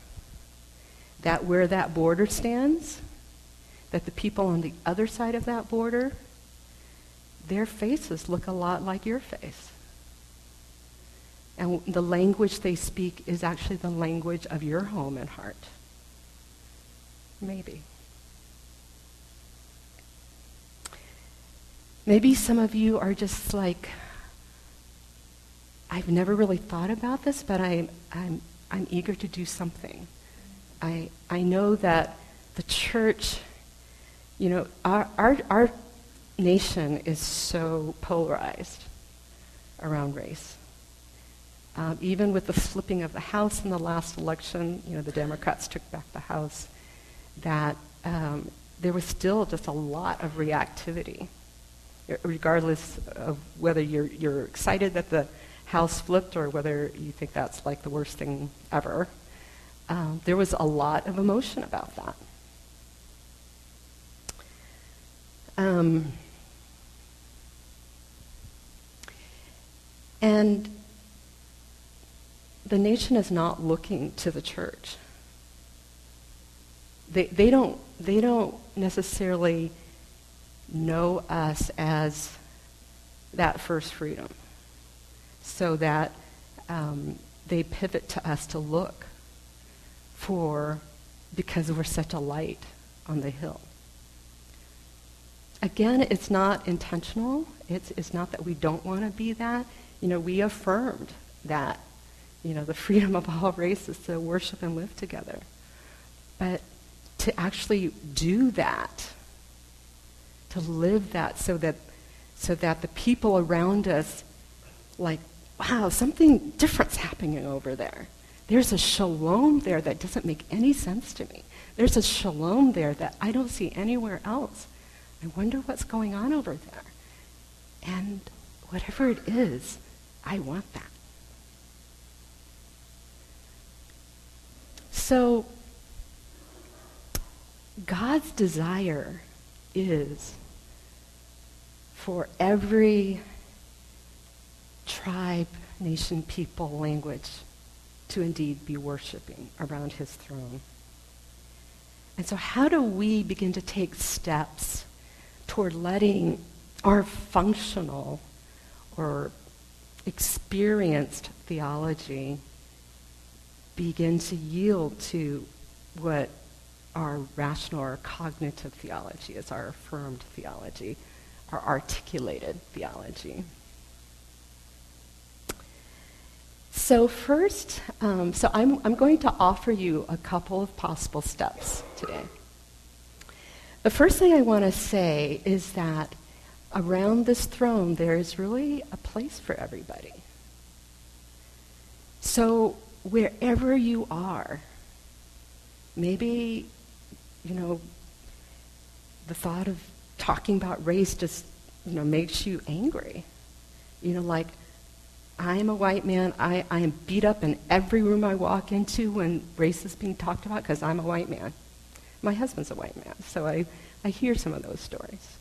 that 1.22 1.44
where 1.44 1.66
that 1.66 1.94
border 1.94 2.26
stands, 2.26 3.00
that 3.90 4.04
the 4.04 4.10
people 4.10 4.46
on 4.46 4.60
the 4.60 4.72
other 4.84 5.06
side 5.06 5.34
of 5.34 5.44
that 5.46 5.68
border, 5.68 6.12
their 7.48 7.66
faces 7.66 8.28
look 8.28 8.46
a 8.46 8.52
lot 8.52 8.82
like 8.82 9.06
your 9.06 9.20
face. 9.20 9.70
And 11.58 11.82
the 11.86 12.02
language 12.02 12.60
they 12.60 12.74
speak 12.74 13.22
is 13.26 13.42
actually 13.42 13.76
the 13.76 13.90
language 13.90 14.46
of 14.46 14.62
your 14.62 14.84
home 14.84 15.18
and 15.18 15.28
heart. 15.28 15.56
Maybe. 17.40 17.82
Maybe 22.06 22.34
some 22.34 22.58
of 22.58 22.74
you 22.74 22.98
are 22.98 23.12
just 23.12 23.52
like, 23.52 23.90
I've 25.90 26.08
never 26.08 26.34
really 26.36 26.56
thought 26.56 26.90
about 26.90 27.24
this, 27.24 27.42
but 27.42 27.60
I, 27.60 27.88
I'm, 28.12 28.40
I'm 28.70 28.86
eager 28.90 29.14
to 29.14 29.28
do 29.28 29.44
something. 29.44 30.06
I, 30.80 31.10
I 31.28 31.42
know 31.42 31.74
that 31.76 32.16
the 32.54 32.62
church 32.62 33.40
You 34.38 34.48
know, 34.48 34.66
our, 34.84 35.06
our, 35.18 35.36
our 35.50 35.70
nation 36.38 37.02
is 37.04 37.18
so 37.18 37.94
polarized 38.00 38.82
around 39.82 40.16
race. 40.16 40.56
Um, 41.76 41.98
even 42.00 42.32
with 42.32 42.46
the 42.46 42.54
flipping 42.54 43.02
of 43.02 43.12
the 43.12 43.20
House 43.20 43.64
in 43.64 43.70
the 43.70 43.78
last 43.78 44.16
election, 44.16 44.82
you 44.86 44.94
know, 44.94 45.02
the 45.02 45.12
Democrats 45.12 45.68
took 45.68 45.84
back 45.90 46.10
the 46.12 46.20
House, 46.20 46.68
that 47.42 47.76
um, 48.04 48.50
there 48.80 48.94
was 48.94 49.04
still 49.04 49.44
just 49.44 49.66
a 49.66 49.72
lot 49.72 50.24
of 50.24 50.38
reactivity, 50.38 51.28
regardless 52.22 52.98
of 53.14 53.36
whether 53.58 53.82
you're, 53.82 54.06
you're 54.06 54.44
excited 54.44 54.94
that 54.94 55.10
the 55.10 55.26
House 55.70 56.00
flipped 56.00 56.36
or 56.36 56.48
whether 56.48 56.90
you 56.98 57.12
think 57.12 57.32
that's 57.32 57.64
like 57.64 57.82
the 57.82 57.90
worst 57.90 58.18
thing 58.18 58.50
ever. 58.72 59.06
Um, 59.88 60.20
there 60.24 60.36
was 60.36 60.52
a 60.52 60.66
lot 60.66 61.06
of 61.06 61.16
emotion 61.16 61.62
about 61.62 61.94
that. 61.94 62.16
Um, 65.56 66.12
and 70.20 70.68
the 72.66 72.78
nation 72.78 73.14
is 73.14 73.30
not 73.30 73.62
looking 73.62 74.10
to 74.16 74.32
the 74.32 74.42
church. 74.42 74.96
They, 77.12 77.26
they, 77.26 77.50
don't, 77.50 77.78
they 78.00 78.20
don't 78.20 78.56
necessarily 78.74 79.70
know 80.72 81.22
us 81.28 81.70
as 81.78 82.36
that 83.34 83.60
first 83.60 83.94
freedom, 83.94 84.28
so 85.42 85.76
that 85.76 86.12
um, 86.68 87.18
they 87.46 87.62
pivot 87.62 88.08
to 88.10 88.28
us 88.28 88.46
to 88.48 88.58
look 88.58 89.06
for, 90.14 90.80
because 91.34 91.72
we're 91.72 91.84
such 91.84 92.12
a 92.12 92.18
light 92.18 92.62
on 93.06 93.20
the 93.20 93.30
hill. 93.30 93.60
Again, 95.62 96.06
it's 96.10 96.30
not 96.30 96.66
intentional. 96.66 97.46
It's, 97.68 97.90
it's 97.92 98.14
not 98.14 98.32
that 98.32 98.44
we 98.44 98.54
don't 98.54 98.84
want 98.84 99.00
to 99.02 99.10
be 99.10 99.32
that. 99.34 99.66
You 100.00 100.08
know, 100.08 100.20
we 100.20 100.40
affirmed 100.40 101.12
that 101.44 101.78
you 102.42 102.54
know, 102.54 102.64
the 102.64 102.74
freedom 102.74 103.14
of 103.14 103.28
all 103.28 103.52
races 103.52 103.98
to 103.98 104.18
worship 104.18 104.62
and 104.62 104.76
live 104.76 104.96
together. 104.96 105.40
But 106.38 106.62
to 107.18 107.38
actually 107.38 107.92
do 108.14 108.50
that, 108.52 109.10
to 110.50 110.60
live 110.60 111.12
that 111.12 111.38
so 111.38 111.58
that 111.58 111.76
so 112.34 112.54
that 112.54 112.80
the 112.80 112.88
people 112.88 113.36
around 113.36 113.86
us 113.86 114.24
like, 115.00 115.20
wow, 115.58 115.88
something 115.88 116.50
different's 116.50 116.96
happening 116.96 117.44
over 117.46 117.74
there. 117.74 118.06
There's 118.46 118.72
a 118.72 118.78
shalom 118.78 119.60
there 119.60 119.80
that 119.80 119.98
doesn't 119.98 120.24
make 120.24 120.44
any 120.50 120.72
sense 120.72 121.14
to 121.14 121.24
me. 121.26 121.42
There's 121.76 121.96
a 121.96 122.02
shalom 122.02 122.72
there 122.72 122.94
that 122.94 123.16
I 123.20 123.32
don't 123.32 123.48
see 123.48 123.72
anywhere 123.74 124.20
else. 124.24 124.66
I 125.22 125.28
wonder 125.36 125.58
what's 125.58 125.84
going 125.84 126.14
on 126.14 126.32
over 126.32 126.54
there. 126.54 126.82
And 127.82 128.20
whatever 128.68 129.08
it 129.08 129.26
is, 129.26 129.78
I 130.24 130.38
want 130.38 130.70
that. 130.74 130.84
So, 134.90 135.46
God's 137.86 138.30
desire 138.32 139.22
is 139.74 140.34
for 141.94 142.28
every 142.38 143.20
tribe, 144.90 145.46
nation, 145.78 146.22
people, 146.22 146.78
language 146.78 147.30
to 148.08 148.20
indeed 148.20 148.66
be 148.66 148.76
worshiping 148.76 149.50
around 149.60 149.92
his 149.92 150.10
throne. 150.12 150.60
And 152.18 152.26
so, 152.26 152.36
how 152.36 152.68
do 152.68 152.82
we 152.82 153.22
begin 153.22 153.52
to 153.54 153.62
take 153.62 153.94
steps 153.94 154.84
toward 155.46 155.74
letting 155.74 156.44
our 156.84 157.02
functional 157.02 158.20
or 158.96 159.30
experienced 160.06 161.26
theology 161.46 162.38
begin 163.76 164.18
to 164.18 164.36
yield 164.36 164.98
to 165.00 165.46
what 165.98 166.28
our 166.94 167.20
rational 167.36 167.80
or 167.80 167.98
cognitive 168.02 168.72
theology 168.74 169.34
is, 169.34 169.52
our 169.52 169.68
affirmed 169.68 170.20
theology, 170.20 170.96
our 171.52 171.60
articulated 171.60 172.60
theology. 172.72 173.44
So 176.70 177.08
first, 177.08 177.80
um, 178.00 178.32
so 178.32 178.50
I'm, 178.52 178.80
I'm 178.84 178.94
going 178.94 179.18
to 179.18 179.34
offer 179.38 179.72
you 179.72 180.04
a 180.08 180.16
couple 180.16 180.62
of 180.62 180.76
possible 180.76 181.20
steps 181.20 181.82
today. 181.96 182.22
The 183.82 183.90
first 183.90 184.18
thing 184.18 184.34
I 184.34 184.42
want 184.42 184.64
to 184.64 184.72
say 184.72 185.40
is 185.44 185.72
that 185.72 186.14
around 186.74 187.26
this 187.26 187.46
throne 187.46 187.96
there 187.96 188.16
is 188.16 188.38
really 188.38 188.82
a 188.92 188.96
place 188.96 189.40
for 189.40 189.54
everybody. 189.54 190.12
So 192.20 192.76
wherever 193.02 193.76
you 193.76 194.06
are, 194.10 194.60
maybe, 195.96 196.66
you 197.44 197.54
know, 197.54 197.80
the 199.26 199.34
thought 199.34 199.66
of 199.66 199.82
talking 200.18 200.56
about 200.56 200.84
race 200.84 201.14
just, 201.14 201.46
you 201.86 201.94
know, 201.94 202.04
makes 202.04 202.46
you 202.46 202.60
angry. 202.68 203.24
You 204.02 204.14
know, 204.14 204.20
like, 204.20 204.48
I 205.40 205.56
am 205.56 205.70
a 205.70 205.74
white 205.74 206.04
man. 206.04 206.34
I, 206.38 206.66
I 206.70 206.80
am 206.80 206.92
beat 207.06 207.24
up 207.24 207.42
in 207.42 207.58
every 207.70 208.02
room 208.02 208.24
I 208.24 208.34
walk 208.34 208.72
into 208.72 209.10
when 209.10 209.42
race 209.56 209.86
is 209.86 209.94
being 209.94 210.14
talked 210.14 210.44
about 210.44 210.62
because 210.62 210.82
I'm 210.82 211.00
a 211.00 211.02
white 211.02 211.30
man. 211.30 211.54
My 212.20 212.34
husband's 212.34 212.70
a 212.70 212.74
white 212.74 212.94
man, 213.02 213.14
so 213.22 213.46
I, 213.46 213.64
I 214.04 214.10
hear 214.10 214.34
some 214.34 214.52
of 214.52 214.62
those 214.62 214.80
stories. 214.80 215.38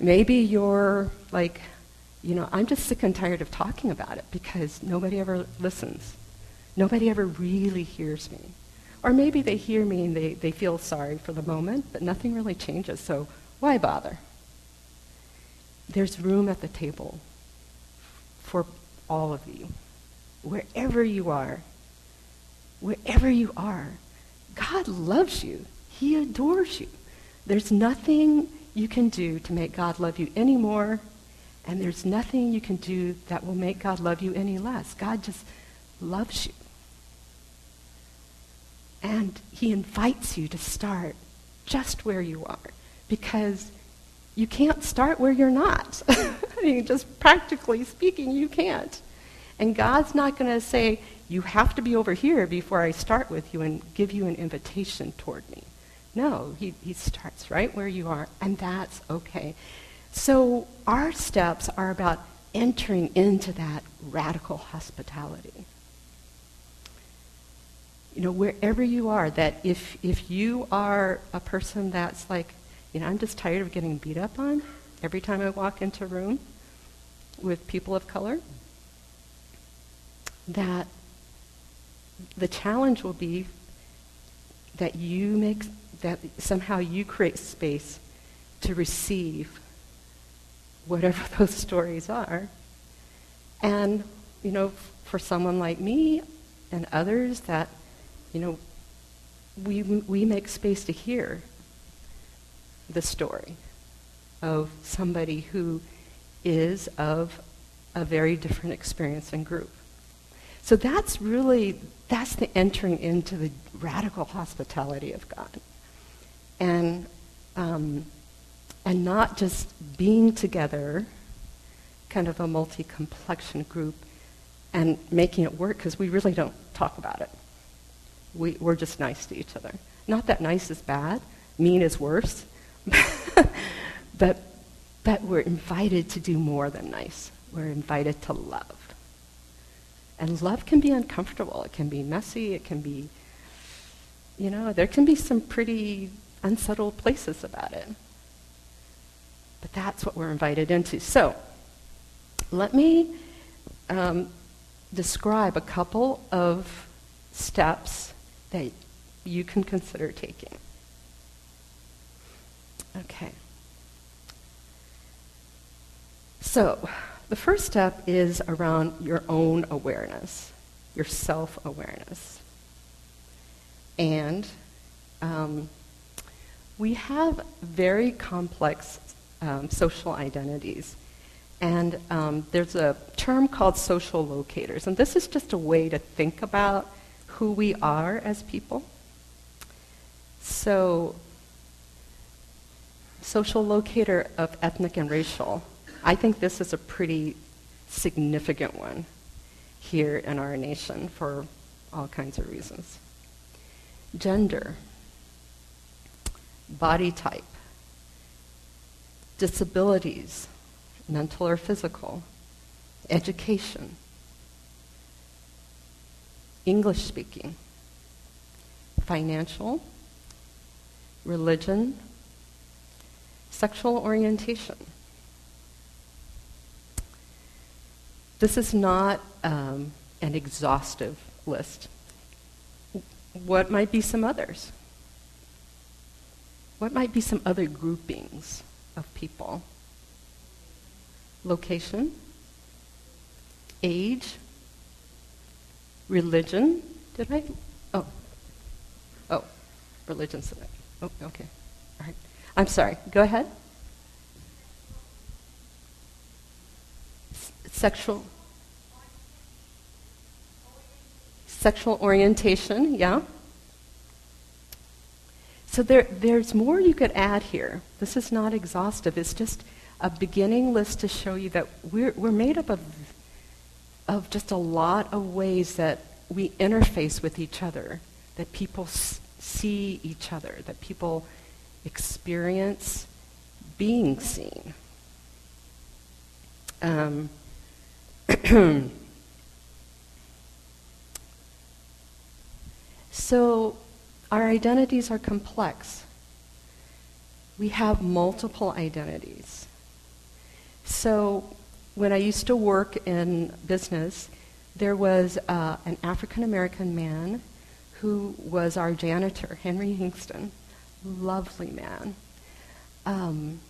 Maybe 0.00 0.36
you're 0.36 1.10
like, 1.30 1.60
you 2.22 2.34
know, 2.34 2.48
I'm 2.50 2.64
just 2.64 2.86
sick 2.86 3.02
and 3.02 3.14
tired 3.14 3.42
of 3.42 3.50
talking 3.50 3.90
about 3.90 4.16
it 4.16 4.24
because 4.30 4.82
nobody 4.82 5.20
ever 5.20 5.44
listens. 5.60 6.16
Nobody 6.74 7.10
ever 7.10 7.26
really 7.26 7.82
hears 7.82 8.32
me. 8.32 8.40
Or 9.02 9.12
maybe 9.12 9.42
they 9.42 9.56
hear 9.56 9.84
me 9.84 10.06
and 10.06 10.16
they, 10.16 10.32
they 10.32 10.52
feel 10.52 10.78
sorry 10.78 11.18
for 11.18 11.34
the 11.34 11.42
moment, 11.42 11.92
but 11.92 12.00
nothing 12.00 12.34
really 12.34 12.54
changes, 12.54 12.98
so 12.98 13.28
why 13.60 13.76
bother? 13.76 14.20
There's 15.86 16.18
room 16.18 16.48
at 16.48 16.62
the 16.62 16.68
table 16.68 17.20
for 18.42 18.66
all 19.08 19.32
of 19.32 19.46
you. 19.46 19.68
Wherever 20.42 21.02
you 21.02 21.30
are, 21.30 21.62
wherever 22.80 23.30
you 23.30 23.52
are, 23.56 23.88
God 24.54 24.88
loves 24.88 25.44
you. 25.44 25.66
He 25.88 26.16
adores 26.16 26.80
you. 26.80 26.88
There's 27.46 27.70
nothing 27.70 28.48
you 28.74 28.88
can 28.88 29.08
do 29.08 29.38
to 29.40 29.52
make 29.52 29.72
God 29.72 29.98
love 29.98 30.18
you 30.18 30.30
any 30.36 30.56
more 30.56 31.00
and 31.66 31.80
there's 31.80 32.04
nothing 32.04 32.52
you 32.52 32.60
can 32.60 32.76
do 32.76 33.14
that 33.28 33.46
will 33.46 33.54
make 33.54 33.78
God 33.78 34.00
love 34.00 34.20
you 34.20 34.34
any 34.34 34.58
less. 34.58 34.94
God 34.94 35.22
just 35.22 35.44
loves 36.00 36.46
you. 36.46 36.52
And 39.02 39.40
he 39.52 39.72
invites 39.72 40.36
you 40.36 40.48
to 40.48 40.58
start 40.58 41.14
just 41.64 42.04
where 42.04 42.20
you 42.20 42.44
are 42.44 42.58
because 43.08 43.70
you 44.34 44.46
can't 44.46 44.82
start 44.82 45.20
where 45.20 45.32
you're 45.32 45.50
not. 45.50 46.02
I 46.08 46.34
mean, 46.62 46.86
just 46.86 47.20
practically 47.20 47.84
speaking, 47.84 48.30
you 48.30 48.48
can't. 48.48 49.00
And 49.58 49.76
God's 49.76 50.14
not 50.14 50.38
going 50.38 50.50
to 50.50 50.60
say, 50.60 51.00
you 51.28 51.42
have 51.42 51.74
to 51.74 51.82
be 51.82 51.96
over 51.96 52.14
here 52.14 52.46
before 52.46 52.80
I 52.80 52.90
start 52.90 53.30
with 53.30 53.52
you 53.52 53.62
and 53.62 53.82
give 53.94 54.12
you 54.12 54.26
an 54.26 54.34
invitation 54.36 55.12
toward 55.12 55.48
me. 55.50 55.64
No, 56.14 56.56
he, 56.58 56.74
he 56.82 56.92
starts 56.92 57.50
right 57.50 57.74
where 57.74 57.88
you 57.88 58.08
are, 58.08 58.28
and 58.40 58.58
that's 58.58 59.00
okay. 59.08 59.54
So 60.12 60.66
our 60.86 61.12
steps 61.12 61.70
are 61.70 61.90
about 61.90 62.20
entering 62.54 63.10
into 63.14 63.52
that 63.52 63.82
radical 64.02 64.58
hospitality. 64.58 65.64
You 68.14 68.22
know, 68.22 68.30
wherever 68.30 68.82
you 68.82 69.08
are, 69.08 69.30
that 69.30 69.54
if, 69.64 69.96
if 70.04 70.30
you 70.30 70.68
are 70.70 71.20
a 71.32 71.40
person 71.40 71.90
that's 71.90 72.28
like, 72.28 72.52
you 72.92 73.00
know, 73.00 73.06
I'm 73.06 73.18
just 73.18 73.38
tired 73.38 73.62
of 73.62 73.72
getting 73.72 73.96
beat 73.98 74.18
up 74.18 74.38
on 74.38 74.62
every 75.02 75.20
time 75.20 75.40
I 75.40 75.50
walk 75.50 75.82
into 75.82 76.04
a 76.04 76.06
room 76.06 76.38
with 77.40 77.66
people 77.66 77.96
of 77.96 78.06
color, 78.06 78.40
that 80.46 80.86
the 82.36 82.48
challenge 82.48 83.02
will 83.02 83.12
be 83.12 83.46
that 84.76 84.94
you 84.94 85.36
make, 85.36 85.64
that 86.00 86.18
somehow 86.38 86.78
you 86.78 87.04
create 87.04 87.38
space 87.38 87.98
to 88.60 88.74
receive 88.74 89.60
whatever 90.86 91.22
those 91.38 91.54
stories 91.54 92.08
are. 92.08 92.48
And, 93.62 94.04
you 94.42 94.50
know, 94.50 94.72
for 95.04 95.18
someone 95.18 95.58
like 95.58 95.80
me 95.80 96.22
and 96.70 96.86
others 96.92 97.40
that, 97.40 97.68
you 98.32 98.40
know, 98.40 98.58
we, 99.62 99.82
we 99.82 100.24
make 100.24 100.48
space 100.48 100.84
to 100.84 100.92
hear 100.92 101.42
the 102.92 103.02
story 103.02 103.56
of 104.40 104.70
somebody 104.82 105.40
who 105.40 105.80
is 106.44 106.88
of 106.98 107.40
a 107.94 108.04
very 108.04 108.36
different 108.36 108.72
experience 108.72 109.32
and 109.32 109.46
group. 109.46 109.70
So 110.62 110.76
that's 110.76 111.20
really, 111.20 111.80
that's 112.08 112.36
the 112.36 112.48
entering 112.56 112.98
into 112.98 113.36
the 113.36 113.50
radical 113.80 114.24
hospitality 114.24 115.12
of 115.12 115.28
God. 115.28 115.50
And 116.60 117.06
um, 117.56 118.06
and 118.84 119.04
not 119.04 119.36
just 119.36 119.68
being 119.96 120.34
together, 120.34 121.06
kind 122.08 122.28
of 122.28 122.40
a 122.40 122.46
multi 122.46 122.84
complexion 122.84 123.62
group, 123.64 123.94
and 124.72 124.98
making 125.10 125.44
it 125.44 125.58
work 125.58 125.76
because 125.76 125.98
we 125.98 126.08
really 126.08 126.32
don't 126.32 126.54
talk 126.74 126.98
about 126.98 127.20
it. 127.20 127.30
We, 128.34 128.56
we're 128.58 128.76
just 128.76 128.98
nice 128.98 129.26
to 129.26 129.36
each 129.36 129.54
other. 129.54 129.72
Not 130.08 130.26
that 130.26 130.40
nice 130.40 130.70
is 130.70 130.80
bad, 130.80 131.20
mean 131.58 131.82
is 131.82 132.00
worse, 132.00 132.44
but, 134.18 134.38
but 135.04 135.22
we're 135.22 135.40
invited 135.40 136.10
to 136.10 136.20
do 136.20 136.38
more 136.38 136.70
than 136.70 136.90
nice. 136.90 137.30
We're 137.52 137.68
invited 137.68 138.22
to 138.22 138.32
love. 138.32 138.94
And 140.18 140.40
love 140.40 140.66
can 140.66 140.80
be 140.80 140.90
uncomfortable. 140.90 141.62
It 141.64 141.72
can 141.72 141.88
be 141.88 142.02
messy. 142.02 142.54
It 142.54 142.64
can 142.64 142.80
be, 142.80 143.08
you 144.38 144.50
know, 144.50 144.72
there 144.72 144.86
can 144.86 145.04
be 145.04 145.14
some 145.14 145.40
pretty 145.40 146.10
unsettled 146.42 146.96
places 146.96 147.44
about 147.44 147.72
it. 147.72 147.88
But 149.60 149.72
that's 149.72 150.04
what 150.04 150.16
we're 150.16 150.30
invited 150.30 150.70
into. 150.70 151.00
So, 151.00 151.34
let 152.50 152.74
me 152.74 153.14
um, 153.88 154.28
describe 154.92 155.56
a 155.56 155.60
couple 155.60 156.22
of 156.30 156.86
steps 157.32 158.12
that 158.50 158.70
you 159.24 159.44
can 159.44 159.64
consider 159.64 160.12
taking. 160.12 160.58
Okay. 162.96 163.32
So, 166.40 166.88
the 167.28 167.36
first 167.36 167.64
step 167.64 168.02
is 168.06 168.42
around 168.46 169.00
your 169.00 169.22
own 169.28 169.64
awareness, 169.70 170.52
your 170.94 171.06
self 171.06 171.58
awareness. 171.64 172.40
And 173.98 174.46
um, 175.22 175.68
we 176.78 176.94
have 176.94 177.40
very 177.62 178.10
complex 178.10 178.98
um, 179.40 179.70
social 179.70 180.12
identities. 180.12 180.96
And 181.60 181.98
um, 182.10 182.46
there's 182.50 182.74
a 182.74 182.96
term 183.16 183.46
called 183.46 183.76
social 183.76 184.26
locators. 184.26 184.86
And 184.86 184.96
this 184.96 185.14
is 185.14 185.28
just 185.28 185.52
a 185.52 185.58
way 185.58 185.88
to 185.88 185.98
think 185.98 186.42
about 186.42 186.90
who 187.26 187.52
we 187.52 187.74
are 187.76 188.18
as 188.18 188.42
people. 188.42 188.82
So, 190.40 191.14
social 193.22 193.64
locator 193.64 194.30
of 194.36 194.56
ethnic 194.60 194.96
and 194.96 195.10
racial. 195.10 195.62
I 196.04 196.14
think 196.14 196.40
this 196.40 196.60
is 196.60 196.72
a 196.72 196.78
pretty 196.78 197.36
significant 197.88 198.74
one 198.74 199.06
here 199.80 200.18
in 200.18 200.38
our 200.38 200.56
nation 200.56 201.08
for 201.08 201.46
all 201.92 202.08
kinds 202.08 202.38
of 202.38 202.50
reasons. 202.50 202.98
Gender, 204.16 204.74
body 206.68 207.12
type, 207.12 207.44
disabilities, 209.38 210.48
mental 211.08 211.46
or 211.48 211.56
physical, 211.56 212.22
education, 213.10 213.96
English 216.64 217.02
speaking, 217.02 217.56
financial, 219.00 219.82
religion, 221.24 221.98
sexual 223.62 223.96
orientation. 223.96 224.74
This 228.40 228.56
is 228.56 228.74
not 228.74 229.20
um, 229.44 229.92
an 230.20 230.34
exhaustive 230.34 231.16
list. 231.46 231.86
What 233.46 233.70
might 233.70 233.92
be 233.92 234.00
some 234.00 234.24
others? 234.24 234.72
What 236.80 236.92
might 236.92 237.12
be 237.12 237.20
some 237.20 237.40
other 237.46 237.66
groupings 237.66 238.64
of 238.96 239.06
people? 239.14 239.62
Location, 241.44 242.10
age, 243.80 244.38
religion. 246.08 246.82
Did 247.16 247.30
I? 247.30 247.44
Oh. 247.94 248.06
Oh, 249.30 249.44
religion's. 250.08 250.52
Oh, 251.00 251.10
okay. 251.22 251.46
I'm 252.56 252.66
sorry. 252.66 252.96
Go 253.10 253.22
ahead. 253.22 253.46
S- 257.32 257.52
sexual. 257.70 258.24
Sexual 261.46 261.98
orientation, 262.02 262.94
yeah. 262.94 263.22
So 265.66 265.82
there, 265.82 266.02
there's 266.10 266.52
more 266.54 266.80
you 266.80 266.92
could 266.92 267.12
add 267.12 267.44
here. 267.44 267.80
This 268.00 268.16
is 268.16 268.30
not 268.30 268.52
exhaustive. 268.52 269.16
It's 269.16 269.32
just 269.32 269.64
a 270.00 270.10
beginning 270.10 270.74
list 270.74 271.00
to 271.00 271.08
show 271.08 271.34
you 271.36 271.48
that 271.50 271.68
we're, 271.90 272.12
we're 272.16 272.32
made 272.32 272.58
up 272.58 272.68
of, 272.68 272.80
of 274.06 274.28
just 274.28 274.50
a 274.50 274.56
lot 274.56 275.08
of 275.14 275.32
ways 275.34 275.76
that 275.76 276.00
we 276.28 276.50
interface 276.50 277.22
with 277.22 277.38
each 277.38 277.62
other, 277.62 278.00
that 278.36 278.52
people 278.52 278.84
s- 278.84 279.20
see 279.38 280.00
each 280.02 280.32
other, 280.32 280.58
that 280.66 280.80
people 280.80 281.24
experience 281.84 283.06
being 283.78 284.20
seen. 284.20 284.74
Um, 286.80 287.28
so 293.10 293.76
our 294.30 294.48
identities 294.48 295.10
are 295.10 295.18
complex. 295.18 296.04
We 297.58 297.68
have 297.68 298.02
multiple 298.02 298.72
identities. 298.72 299.66
So 300.84 301.44
when 301.94 302.12
I 302.12 302.16
used 302.16 302.46
to 302.46 302.56
work 302.56 302.96
in 303.06 303.52
business, 303.66 304.28
there 304.74 304.96
was 304.96 305.38
uh, 305.48 305.76
an 305.84 305.98
African 306.02 306.42
American 306.42 306.94
man 306.94 307.42
who 308.00 308.34
was 308.38 308.76
our 308.76 308.92
janitor, 308.92 309.58
Henry 309.62 309.94
Hingston. 309.94 310.50
Lovely 311.04 311.70
man. 311.70 312.14
Um, 313.04 313.60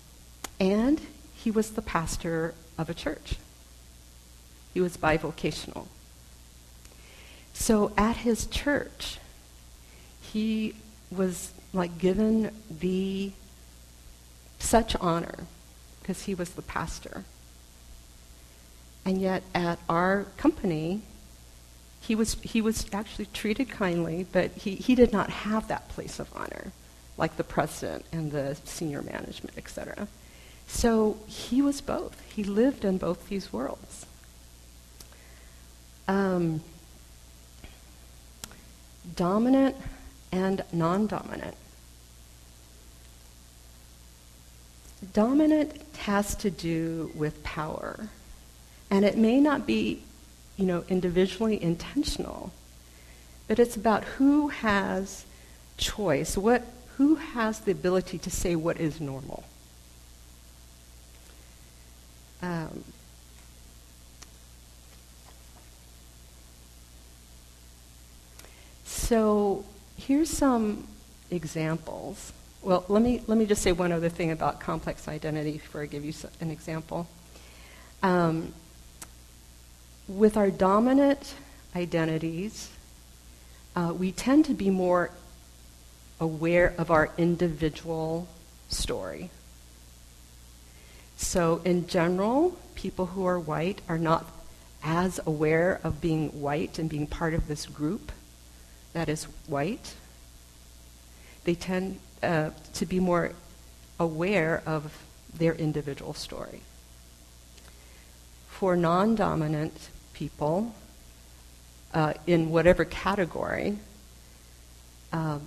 and 0.60 1.00
he 1.34 1.50
was 1.50 1.70
the 1.70 1.82
pastor 1.82 2.54
of 2.78 2.90
a 2.90 2.94
church. 2.94 3.36
He 4.74 4.80
was 4.80 4.96
bivocational. 4.96 5.86
So 7.52 7.92
at 7.96 8.18
his 8.18 8.46
church, 8.46 9.18
he 10.20 10.74
was 11.10 11.52
like 11.72 11.98
given 11.98 12.50
the 12.70 13.32
such 14.58 14.96
honor 14.96 15.46
because 16.00 16.22
he 16.22 16.34
was 16.34 16.50
the 16.50 16.62
pastor. 16.62 17.24
And 19.04 19.20
yet 19.20 19.42
at 19.54 19.78
our 19.88 20.26
company, 20.36 21.02
he 22.00 22.14
was, 22.14 22.34
he 22.42 22.60
was 22.60 22.86
actually 22.92 23.26
treated 23.26 23.68
kindly, 23.68 24.26
but 24.32 24.50
he, 24.52 24.76
he 24.76 24.94
did 24.94 25.12
not 25.12 25.30
have 25.30 25.68
that 25.68 25.88
place 25.88 26.18
of 26.18 26.28
honor, 26.34 26.72
like 27.22 27.36
the 27.36 27.44
president 27.44 28.04
and 28.10 28.32
the 28.32 28.56
senior 28.64 29.00
management, 29.00 29.56
etc. 29.56 30.08
So 30.66 31.18
he 31.28 31.62
was 31.62 31.80
both. 31.80 32.20
He 32.28 32.42
lived 32.42 32.84
in 32.84 32.98
both 32.98 33.28
these 33.28 33.52
worlds. 33.52 34.06
Um, 36.08 36.62
dominant 39.14 39.76
and 40.32 40.64
non 40.72 41.06
dominant. 41.06 41.54
Dominant 45.12 45.80
has 45.98 46.34
to 46.34 46.50
do 46.50 47.12
with 47.14 47.44
power. 47.44 48.08
And 48.90 49.04
it 49.04 49.16
may 49.16 49.38
not 49.38 49.64
be, 49.64 50.02
you 50.56 50.66
know, 50.66 50.82
individually 50.88 51.62
intentional, 51.62 52.52
but 53.46 53.60
it's 53.60 53.76
about 53.76 54.02
who 54.18 54.48
has 54.48 55.24
choice, 55.76 56.36
what, 56.36 56.66
who 56.96 57.14
has 57.16 57.60
the 57.60 57.72
ability 57.72 58.18
to 58.18 58.30
say 58.30 58.54
what 58.56 58.78
is 58.78 59.00
normal. 59.00 59.44
Um, 62.42 62.84
so 68.84 69.64
here's 69.96 70.28
some 70.28 70.86
examples. 71.30 72.32
Well, 72.62 72.84
let 72.88 73.02
me, 73.02 73.22
let 73.26 73.38
me 73.38 73.46
just 73.46 73.62
say 73.62 73.72
one 73.72 73.92
other 73.92 74.08
thing 74.08 74.30
about 74.30 74.60
complex 74.60 75.08
identity 75.08 75.52
before 75.52 75.82
I 75.82 75.86
give 75.86 76.04
you 76.04 76.12
an 76.40 76.50
example. 76.50 77.06
Um, 78.02 78.52
with 80.08 80.36
our 80.36 80.50
dominant 80.50 81.34
identities, 81.74 82.70
uh, 83.74 83.94
we 83.96 84.12
tend 84.12 84.44
to 84.46 84.54
be 84.54 84.68
more 84.68 85.10
aware 86.22 86.72
of 86.78 86.88
our 86.88 87.10
individual 87.18 88.28
story. 88.68 89.28
So, 91.16 91.60
in 91.64 91.88
general, 91.88 92.56
people 92.76 93.06
who 93.06 93.26
are 93.26 93.40
white 93.40 93.80
are 93.88 93.98
not 93.98 94.24
as 94.84 95.18
aware 95.26 95.80
of 95.82 96.00
being 96.00 96.40
white 96.40 96.78
and 96.78 96.88
being 96.88 97.08
part 97.08 97.34
of 97.34 97.48
this 97.48 97.66
group 97.66 98.12
that 98.92 99.08
is 99.08 99.24
white. 99.46 99.94
They 101.44 101.54
tend 101.54 101.98
uh, 102.22 102.50
to 102.74 102.86
be 102.86 103.00
more 103.00 103.32
aware 103.98 104.62
of 104.64 105.04
their 105.34 105.54
individual 105.54 106.14
story. 106.14 106.60
For 108.48 108.76
non 108.76 109.16
dominant 109.16 109.88
people, 110.12 110.74
uh, 111.92 112.14
in 112.28 112.50
whatever 112.50 112.84
category, 112.84 113.78
uh, 115.12 115.38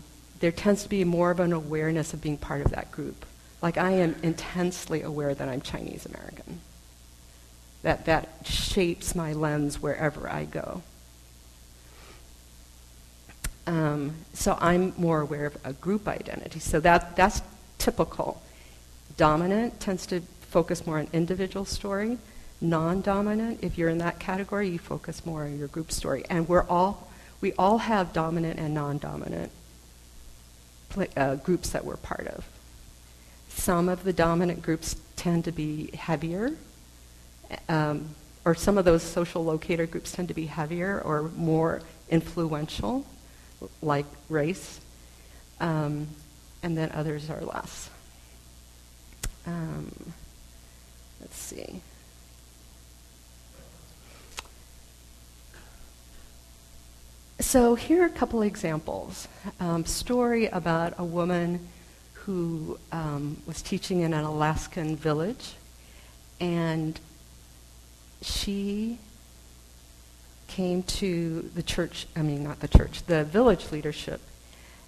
there 0.45 0.51
tends 0.51 0.83
to 0.83 0.89
be 0.89 1.03
more 1.03 1.31
of 1.31 1.39
an 1.39 1.51
awareness 1.51 2.13
of 2.13 2.21
being 2.21 2.37
part 2.37 2.61
of 2.61 2.69
that 2.69 2.91
group. 2.91 3.25
Like 3.63 3.79
I 3.79 3.93
am 3.93 4.15
intensely 4.21 5.01
aware 5.01 5.33
that 5.33 5.49
I'm 5.49 5.59
Chinese 5.59 6.05
American. 6.05 6.61
That 7.81 8.05
that 8.05 8.29
shapes 8.43 9.15
my 9.15 9.33
lens 9.33 9.81
wherever 9.81 10.29
I 10.29 10.45
go. 10.45 10.83
Um, 13.65 14.13
so 14.35 14.55
I'm 14.61 14.93
more 14.99 15.19
aware 15.19 15.47
of 15.47 15.57
a 15.63 15.73
group 15.73 16.07
identity. 16.07 16.59
So 16.59 16.79
that 16.81 17.15
that's 17.15 17.41
typical. 17.79 18.39
Dominant 19.17 19.79
tends 19.79 20.05
to 20.05 20.21
focus 20.41 20.85
more 20.85 20.99
on 20.99 21.07
individual 21.11 21.65
story. 21.65 22.19
Non-dominant, 22.61 23.63
if 23.63 23.79
you're 23.79 23.89
in 23.89 23.97
that 23.97 24.19
category, 24.19 24.69
you 24.69 24.77
focus 24.77 25.25
more 25.25 25.45
on 25.45 25.57
your 25.57 25.69
group 25.69 25.91
story. 25.91 26.23
And 26.29 26.47
we're 26.47 26.67
all 26.69 27.11
we 27.41 27.53
all 27.53 27.79
have 27.79 28.13
dominant 28.13 28.59
and 28.59 28.75
non-dominant 28.75 29.51
uh, 31.15 31.35
groups 31.35 31.69
that 31.69 31.85
we're 31.85 31.97
part 31.97 32.27
of. 32.27 32.45
Some 33.49 33.89
of 33.89 34.03
the 34.03 34.13
dominant 34.13 34.61
groups 34.61 34.95
tend 35.15 35.45
to 35.45 35.51
be 35.51 35.91
heavier, 35.95 36.55
um, 37.69 38.09
or 38.43 38.53
some 38.53 38.77
of 38.77 38.85
those 38.85 39.01
social 39.01 39.43
locator 39.43 39.85
groups 39.85 40.11
tend 40.11 40.27
to 40.27 40.33
be 40.33 40.45
heavier 40.45 41.01
or 41.01 41.23
more 41.35 41.81
influential, 42.09 43.05
like 43.81 44.05
race, 44.29 44.79
um, 45.59 46.07
and 46.61 46.77
then 46.77 46.91
others 46.93 47.29
are 47.29 47.41
less. 47.41 47.89
Um, 49.47 50.13
let's 51.21 51.37
see. 51.37 51.81
So 57.45 57.75
here 57.75 58.01
are 58.01 58.07
a 58.07 58.09
couple 58.09 58.41
examples. 58.41 59.27
Um, 59.59 59.85
story 59.85 60.47
about 60.47 60.95
a 60.97 61.05
woman 61.05 61.67
who 62.13 62.79
um, 62.91 63.37
was 63.45 63.61
teaching 63.61 64.01
in 64.01 64.15
an 64.15 64.25
Alaskan 64.25 64.95
village, 64.95 65.53
and 66.41 66.99
she 68.23 68.97
came 70.47 70.81
to 70.83 71.51
the 71.53 71.61
church, 71.61 72.07
I 72.15 72.23
mean, 72.23 72.43
not 72.43 72.61
the 72.61 72.67
church, 72.67 73.03
the 73.03 73.23
village 73.23 73.71
leadership, 73.71 74.21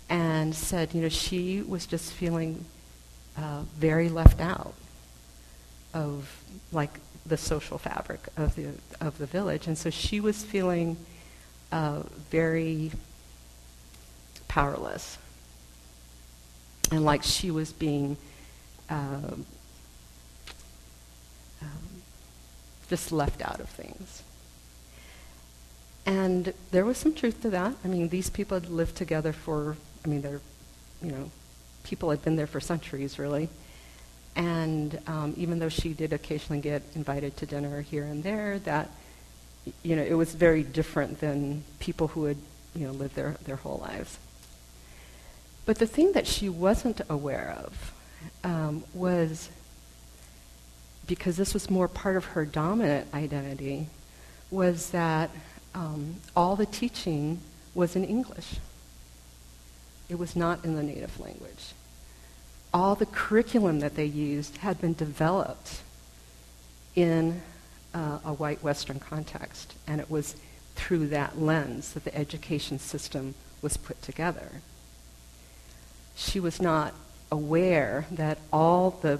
and 0.10 0.54
said, 0.54 0.96
you 0.96 1.02
know, 1.02 1.10
she 1.10 1.62
was 1.62 1.86
just 1.86 2.12
feeling 2.12 2.66
uh, 3.38 3.62
very 3.78 4.10
left 4.10 4.42
out 4.42 4.74
of, 5.94 6.42
like, 6.72 7.00
the 7.24 7.38
social 7.38 7.78
fabric 7.78 8.22
of 8.36 8.56
the, 8.56 8.70
of 9.00 9.20
the 9.20 9.28
village. 9.28 9.68
And 9.68 9.78
so 9.78 9.92
she 9.92 10.20
was 10.20 10.44
feeling 10.44 10.98
uh, 11.72 12.04
very 12.30 12.92
powerless 14.48 15.18
and 16.92 17.04
like 17.04 17.24
she 17.24 17.52
was 17.52 17.74
being 17.74 18.18
um, 18.90 19.46
um, 21.62 22.02
just 22.90 23.12
left 23.12 23.42
out 23.42 23.60
of 23.60 23.70
things. 23.70 24.24
And 26.06 26.54
there 26.72 26.86
was 26.86 26.98
some 26.98 27.14
truth 27.14 27.42
to 27.42 27.50
that. 27.50 27.76
I 27.84 27.88
mean, 27.88 28.08
these 28.10 28.30
people 28.30 28.60
had 28.60 28.70
lived 28.70 28.96
together 28.96 29.34
for, 29.34 29.76
I 30.06 30.08
mean, 30.08 30.22
they're, 30.22 30.40
you 31.02 31.12
know, 31.12 31.30
people 31.84 32.10
had 32.10 32.24
been 32.24 32.38
there 32.38 32.48
for 32.48 32.62
centuries, 32.62 33.20
really. 33.20 33.50
And 34.36 35.00
um, 35.08 35.34
even 35.36 35.60
though 35.60 35.70
she 35.70 35.94
did 35.94 36.14
occasionally 36.14 36.62
get 36.62 36.84
invited 36.96 37.36
to 37.38 37.46
dinner 37.46 37.82
here 37.82 38.04
and 38.04 38.24
there, 38.24 38.60
that, 38.60 38.90
you 39.84 39.96
know, 39.96 40.04
it 40.04 40.14
was 40.14 40.34
very 40.34 40.64
different 40.64 41.20
than 41.20 41.64
people 41.80 42.08
who 42.10 42.26
had, 42.26 42.38
you 42.76 42.88
know, 42.88 42.94
lived 42.94 43.16
their, 43.16 43.36
their 43.46 43.56
whole 43.56 43.80
lives. 43.80 44.18
But 45.66 45.80
the 45.80 45.88
thing 45.88 46.14
that 46.14 46.28
she 46.28 46.50
wasn't 46.50 47.02
aware 47.10 47.58
of 47.66 47.94
um, 48.44 48.84
was 48.94 49.50
because 51.08 51.38
this 51.38 51.54
was 51.54 51.70
more 51.70 51.88
part 51.88 52.18
of 52.18 52.26
her 52.26 52.46
dominant 52.46 53.14
identity, 53.14 53.88
was 54.52 54.92
that 54.92 55.30
um, 55.74 56.16
all 56.36 56.56
the 56.56 56.66
teaching 56.66 57.40
was 57.74 57.96
in 57.96 58.04
English. 58.04 58.58
It 60.10 60.20
was 60.20 60.36
not 60.36 60.64
in 60.66 60.76
the 60.76 60.84
native 60.84 61.20
language. 61.20 61.74
All 62.74 62.96
the 62.96 63.06
curriculum 63.06 63.80
that 63.80 63.96
they 63.96 64.06
used 64.06 64.58
had 64.58 64.80
been 64.82 64.94
developed 64.94 65.82
in 66.96 67.42
uh, 67.98 68.20
a 68.26 68.34
white 68.34 68.62
Western 68.64 69.00
context, 69.00 69.74
and 69.88 70.00
it 70.00 70.10
was 70.10 70.36
through 70.76 71.08
that 71.08 71.40
lens 71.40 71.94
that 71.94 72.04
the 72.04 72.16
education 72.16 72.78
system 72.80 73.34
was 73.62 73.78
put 73.78 74.02
together 74.02 74.62
she 76.18 76.40
was 76.40 76.60
not 76.60 76.94
aware 77.32 78.06
that 78.12 78.40
all 78.52 79.00
the 79.02 79.20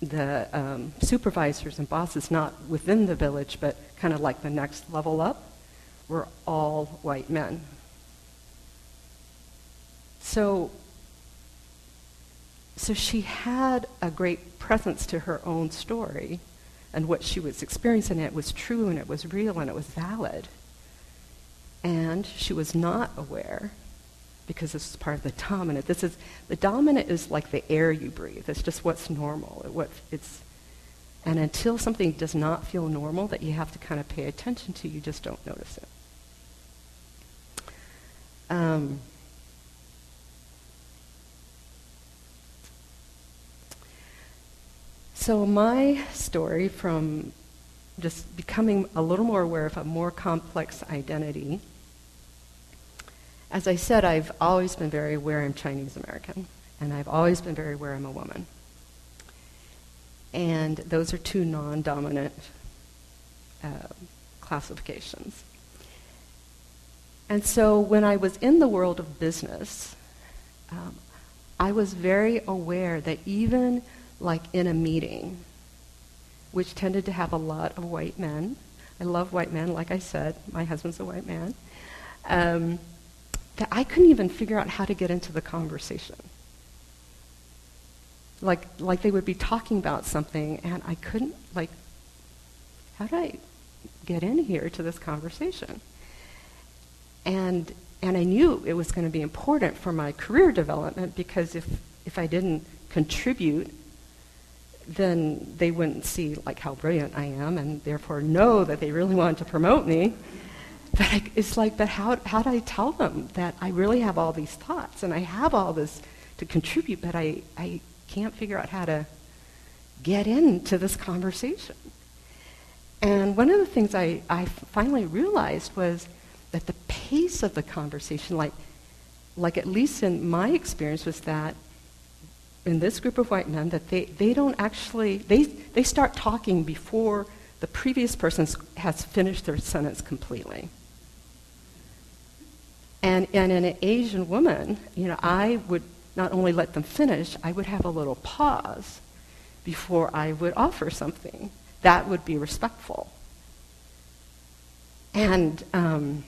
the 0.00 0.48
um, 0.52 0.92
supervisors 1.00 1.80
and 1.80 1.88
bosses, 1.88 2.30
not 2.30 2.54
within 2.68 3.06
the 3.06 3.16
village, 3.16 3.58
but 3.60 3.76
kind 3.96 4.14
of 4.14 4.20
like 4.20 4.42
the 4.42 4.50
next 4.50 4.92
level 4.92 5.20
up, 5.20 5.42
were 6.06 6.28
all 6.46 6.86
white 7.02 7.28
men. 7.28 7.60
So, 10.20 10.70
so 12.76 12.94
she 12.94 13.22
had 13.22 13.88
a 14.00 14.08
great 14.08 14.60
presence 14.60 15.04
to 15.06 15.20
her 15.20 15.40
own 15.44 15.72
story, 15.72 16.38
and 16.92 17.06
what 17.06 17.22
she 17.22 17.40
was 17.40 17.62
experiencing 17.62 18.18
it 18.18 18.32
was 18.32 18.52
true 18.52 18.88
and 18.88 18.98
it 18.98 19.08
was 19.08 19.32
real 19.32 19.58
and 19.58 19.68
it 19.68 19.74
was 19.74 19.86
valid. 19.86 20.48
And 21.84 22.26
she 22.26 22.52
was 22.52 22.74
not 22.74 23.10
aware 23.16 23.70
because 24.46 24.72
this 24.72 24.90
is 24.90 24.96
part 24.96 25.16
of 25.16 25.22
the 25.22 25.30
dominant. 25.48 25.86
This 25.86 26.02
is 26.02 26.16
the 26.48 26.56
dominant 26.56 27.10
is 27.10 27.30
like 27.30 27.50
the 27.50 27.70
air 27.70 27.92
you 27.92 28.10
breathe. 28.10 28.48
It's 28.48 28.62
just 28.62 28.84
what's 28.84 29.10
normal. 29.10 29.64
What 29.70 29.90
it's 30.10 30.40
and 31.24 31.38
until 31.38 31.76
something 31.78 32.12
does 32.12 32.34
not 32.34 32.66
feel 32.66 32.88
normal 32.88 33.26
that 33.28 33.42
you 33.42 33.52
have 33.52 33.70
to 33.72 33.78
kind 33.78 34.00
of 34.00 34.08
pay 34.08 34.24
attention 34.24 34.72
to, 34.74 34.88
you 34.88 35.00
just 35.00 35.22
don't 35.22 35.44
notice 35.46 35.78
it. 35.78 35.88
Um, 38.50 39.00
so 45.28 45.44
my 45.44 46.02
story 46.14 46.68
from 46.68 47.32
just 48.00 48.34
becoming 48.34 48.88
a 48.96 49.02
little 49.02 49.26
more 49.26 49.42
aware 49.42 49.66
of 49.66 49.76
a 49.76 49.84
more 49.84 50.10
complex 50.10 50.82
identity 50.84 51.60
as 53.50 53.68
I 53.68 53.76
said, 53.76 54.06
I've 54.06 54.32
always 54.40 54.74
been 54.74 54.88
very 54.88 55.12
aware 55.12 55.42
I'm 55.42 55.52
Chinese 55.52 55.98
American, 55.98 56.46
and 56.80 56.94
I've 56.94 57.08
always 57.08 57.42
been 57.42 57.54
very 57.54 57.74
aware 57.74 57.94
I'm 57.94 58.06
a 58.06 58.10
woman. 58.10 58.46
And 60.32 60.78
those 60.78 61.12
are 61.12 61.18
two 61.18 61.44
non 61.44 61.82
dominant 61.82 62.32
uh, 63.62 63.88
classifications. 64.40 65.44
And 67.28 67.44
so 67.44 67.78
when 67.78 68.02
I 68.02 68.16
was 68.16 68.38
in 68.38 68.60
the 68.60 68.68
world 68.68 68.98
of 68.98 69.18
business, 69.18 69.94
um, 70.70 70.94
I 71.60 71.72
was 71.72 71.92
very 71.92 72.40
aware 72.46 73.00
that 73.02 73.18
even 73.26 73.82
like 74.20 74.42
in 74.52 74.66
a 74.66 74.74
meeting, 74.74 75.38
which 76.52 76.74
tended 76.74 77.04
to 77.06 77.12
have 77.12 77.32
a 77.32 77.36
lot 77.36 77.76
of 77.76 77.84
white 77.84 78.18
men, 78.18 78.56
I 79.00 79.04
love 79.04 79.32
white 79.32 79.52
men, 79.52 79.72
like 79.72 79.90
I 79.90 79.98
said, 79.98 80.34
my 80.50 80.64
husband's 80.64 80.98
a 80.98 81.04
white 81.04 81.26
man. 81.26 81.54
Um, 82.24 82.78
that 83.56 83.68
I 83.70 83.84
couldn't 83.84 84.10
even 84.10 84.28
figure 84.28 84.58
out 84.58 84.68
how 84.68 84.84
to 84.84 84.94
get 84.94 85.10
into 85.10 85.32
the 85.32 85.40
conversation. 85.40 86.16
Like, 88.40 88.66
like 88.78 89.02
they 89.02 89.10
would 89.10 89.24
be 89.24 89.34
talking 89.34 89.78
about 89.78 90.04
something, 90.04 90.60
and 90.64 90.82
I 90.86 90.94
couldn't, 90.96 91.34
like, 91.54 91.70
how 92.98 93.06
do 93.06 93.16
I 93.16 93.38
get 94.06 94.22
in 94.22 94.38
here 94.38 94.68
to 94.70 94.82
this 94.82 94.98
conversation? 94.98 95.80
And, 97.24 97.72
and 98.00 98.16
I 98.16 98.24
knew 98.24 98.62
it 98.66 98.74
was 98.74 98.90
going 98.90 99.06
to 99.06 99.12
be 99.12 99.20
important 99.20 99.76
for 99.76 99.92
my 99.92 100.12
career 100.12 100.50
development 100.50 101.14
because 101.14 101.54
if, 101.54 101.66
if 102.06 102.18
I 102.18 102.26
didn't 102.26 102.64
contribute, 102.90 103.72
then 104.88 105.54
they 105.58 105.70
wouldn't 105.70 106.04
see 106.06 106.36
like 106.46 106.58
how 106.58 106.74
brilliant 106.74 107.16
I 107.16 107.26
am 107.26 107.58
and 107.58 107.84
therefore 107.84 108.22
know 108.22 108.64
that 108.64 108.80
they 108.80 108.90
really 108.90 109.14
want 109.14 109.38
to 109.38 109.44
promote 109.44 109.86
me. 109.86 110.14
But 110.92 111.02
I, 111.02 111.22
it's 111.36 111.56
like, 111.58 111.76
but 111.76 111.88
how, 111.88 112.16
how 112.24 112.42
do 112.42 112.50
I 112.50 112.60
tell 112.60 112.92
them 112.92 113.28
that 113.34 113.54
I 113.60 113.68
really 113.68 114.00
have 114.00 114.16
all 114.16 114.32
these 114.32 114.50
thoughts 114.50 115.02
and 115.02 115.12
I 115.12 115.18
have 115.18 115.52
all 115.52 115.74
this 115.74 116.00
to 116.38 116.46
contribute, 116.46 117.02
but 117.02 117.14
I, 117.14 117.42
I 117.58 117.80
can't 118.08 118.34
figure 118.34 118.58
out 118.58 118.70
how 118.70 118.86
to 118.86 119.06
get 120.02 120.26
into 120.26 120.78
this 120.78 120.96
conversation? 120.96 121.76
And 123.02 123.36
one 123.36 123.50
of 123.50 123.58
the 123.58 123.66
things 123.66 123.94
I, 123.94 124.22
I 124.30 124.46
finally 124.46 125.04
realized 125.04 125.76
was 125.76 126.08
that 126.52 126.66
the 126.66 126.74
pace 126.88 127.42
of 127.42 127.54
the 127.54 127.62
conversation, 127.62 128.38
like, 128.38 128.52
like 129.36 129.58
at 129.58 129.66
least 129.66 130.02
in 130.02 130.28
my 130.28 130.48
experience, 130.48 131.04
was 131.04 131.20
that 131.20 131.54
in 132.68 132.80
this 132.80 133.00
group 133.00 133.18
of 133.18 133.30
white 133.30 133.48
men 133.48 133.70
that 133.70 133.88
they, 133.88 134.04
they 134.04 134.34
don't 134.34 134.54
actually, 134.58 135.18
they, 135.18 135.44
they 135.44 135.82
start 135.82 136.14
talking 136.14 136.62
before 136.62 137.26
the 137.60 137.66
previous 137.66 138.14
person 138.14 138.46
has 138.76 139.04
finished 139.04 139.46
their 139.46 139.58
sentence 139.58 140.00
completely. 140.00 140.68
And, 143.02 143.26
and 143.32 143.50
in 143.50 143.64
an 143.64 143.76
Asian 143.82 144.28
woman, 144.28 144.78
you 144.94 145.08
know, 145.08 145.18
I 145.22 145.60
would 145.68 145.82
not 146.14 146.32
only 146.32 146.52
let 146.52 146.74
them 146.74 146.82
finish, 146.82 147.36
I 147.42 147.52
would 147.52 147.66
have 147.66 147.84
a 147.84 147.90
little 147.90 148.16
pause 148.16 149.00
before 149.64 150.10
I 150.14 150.32
would 150.32 150.52
offer 150.56 150.90
something. 150.90 151.50
That 151.82 152.08
would 152.08 152.24
be 152.24 152.36
respectful. 152.36 153.10
And, 155.14 155.64
um, 155.72 156.24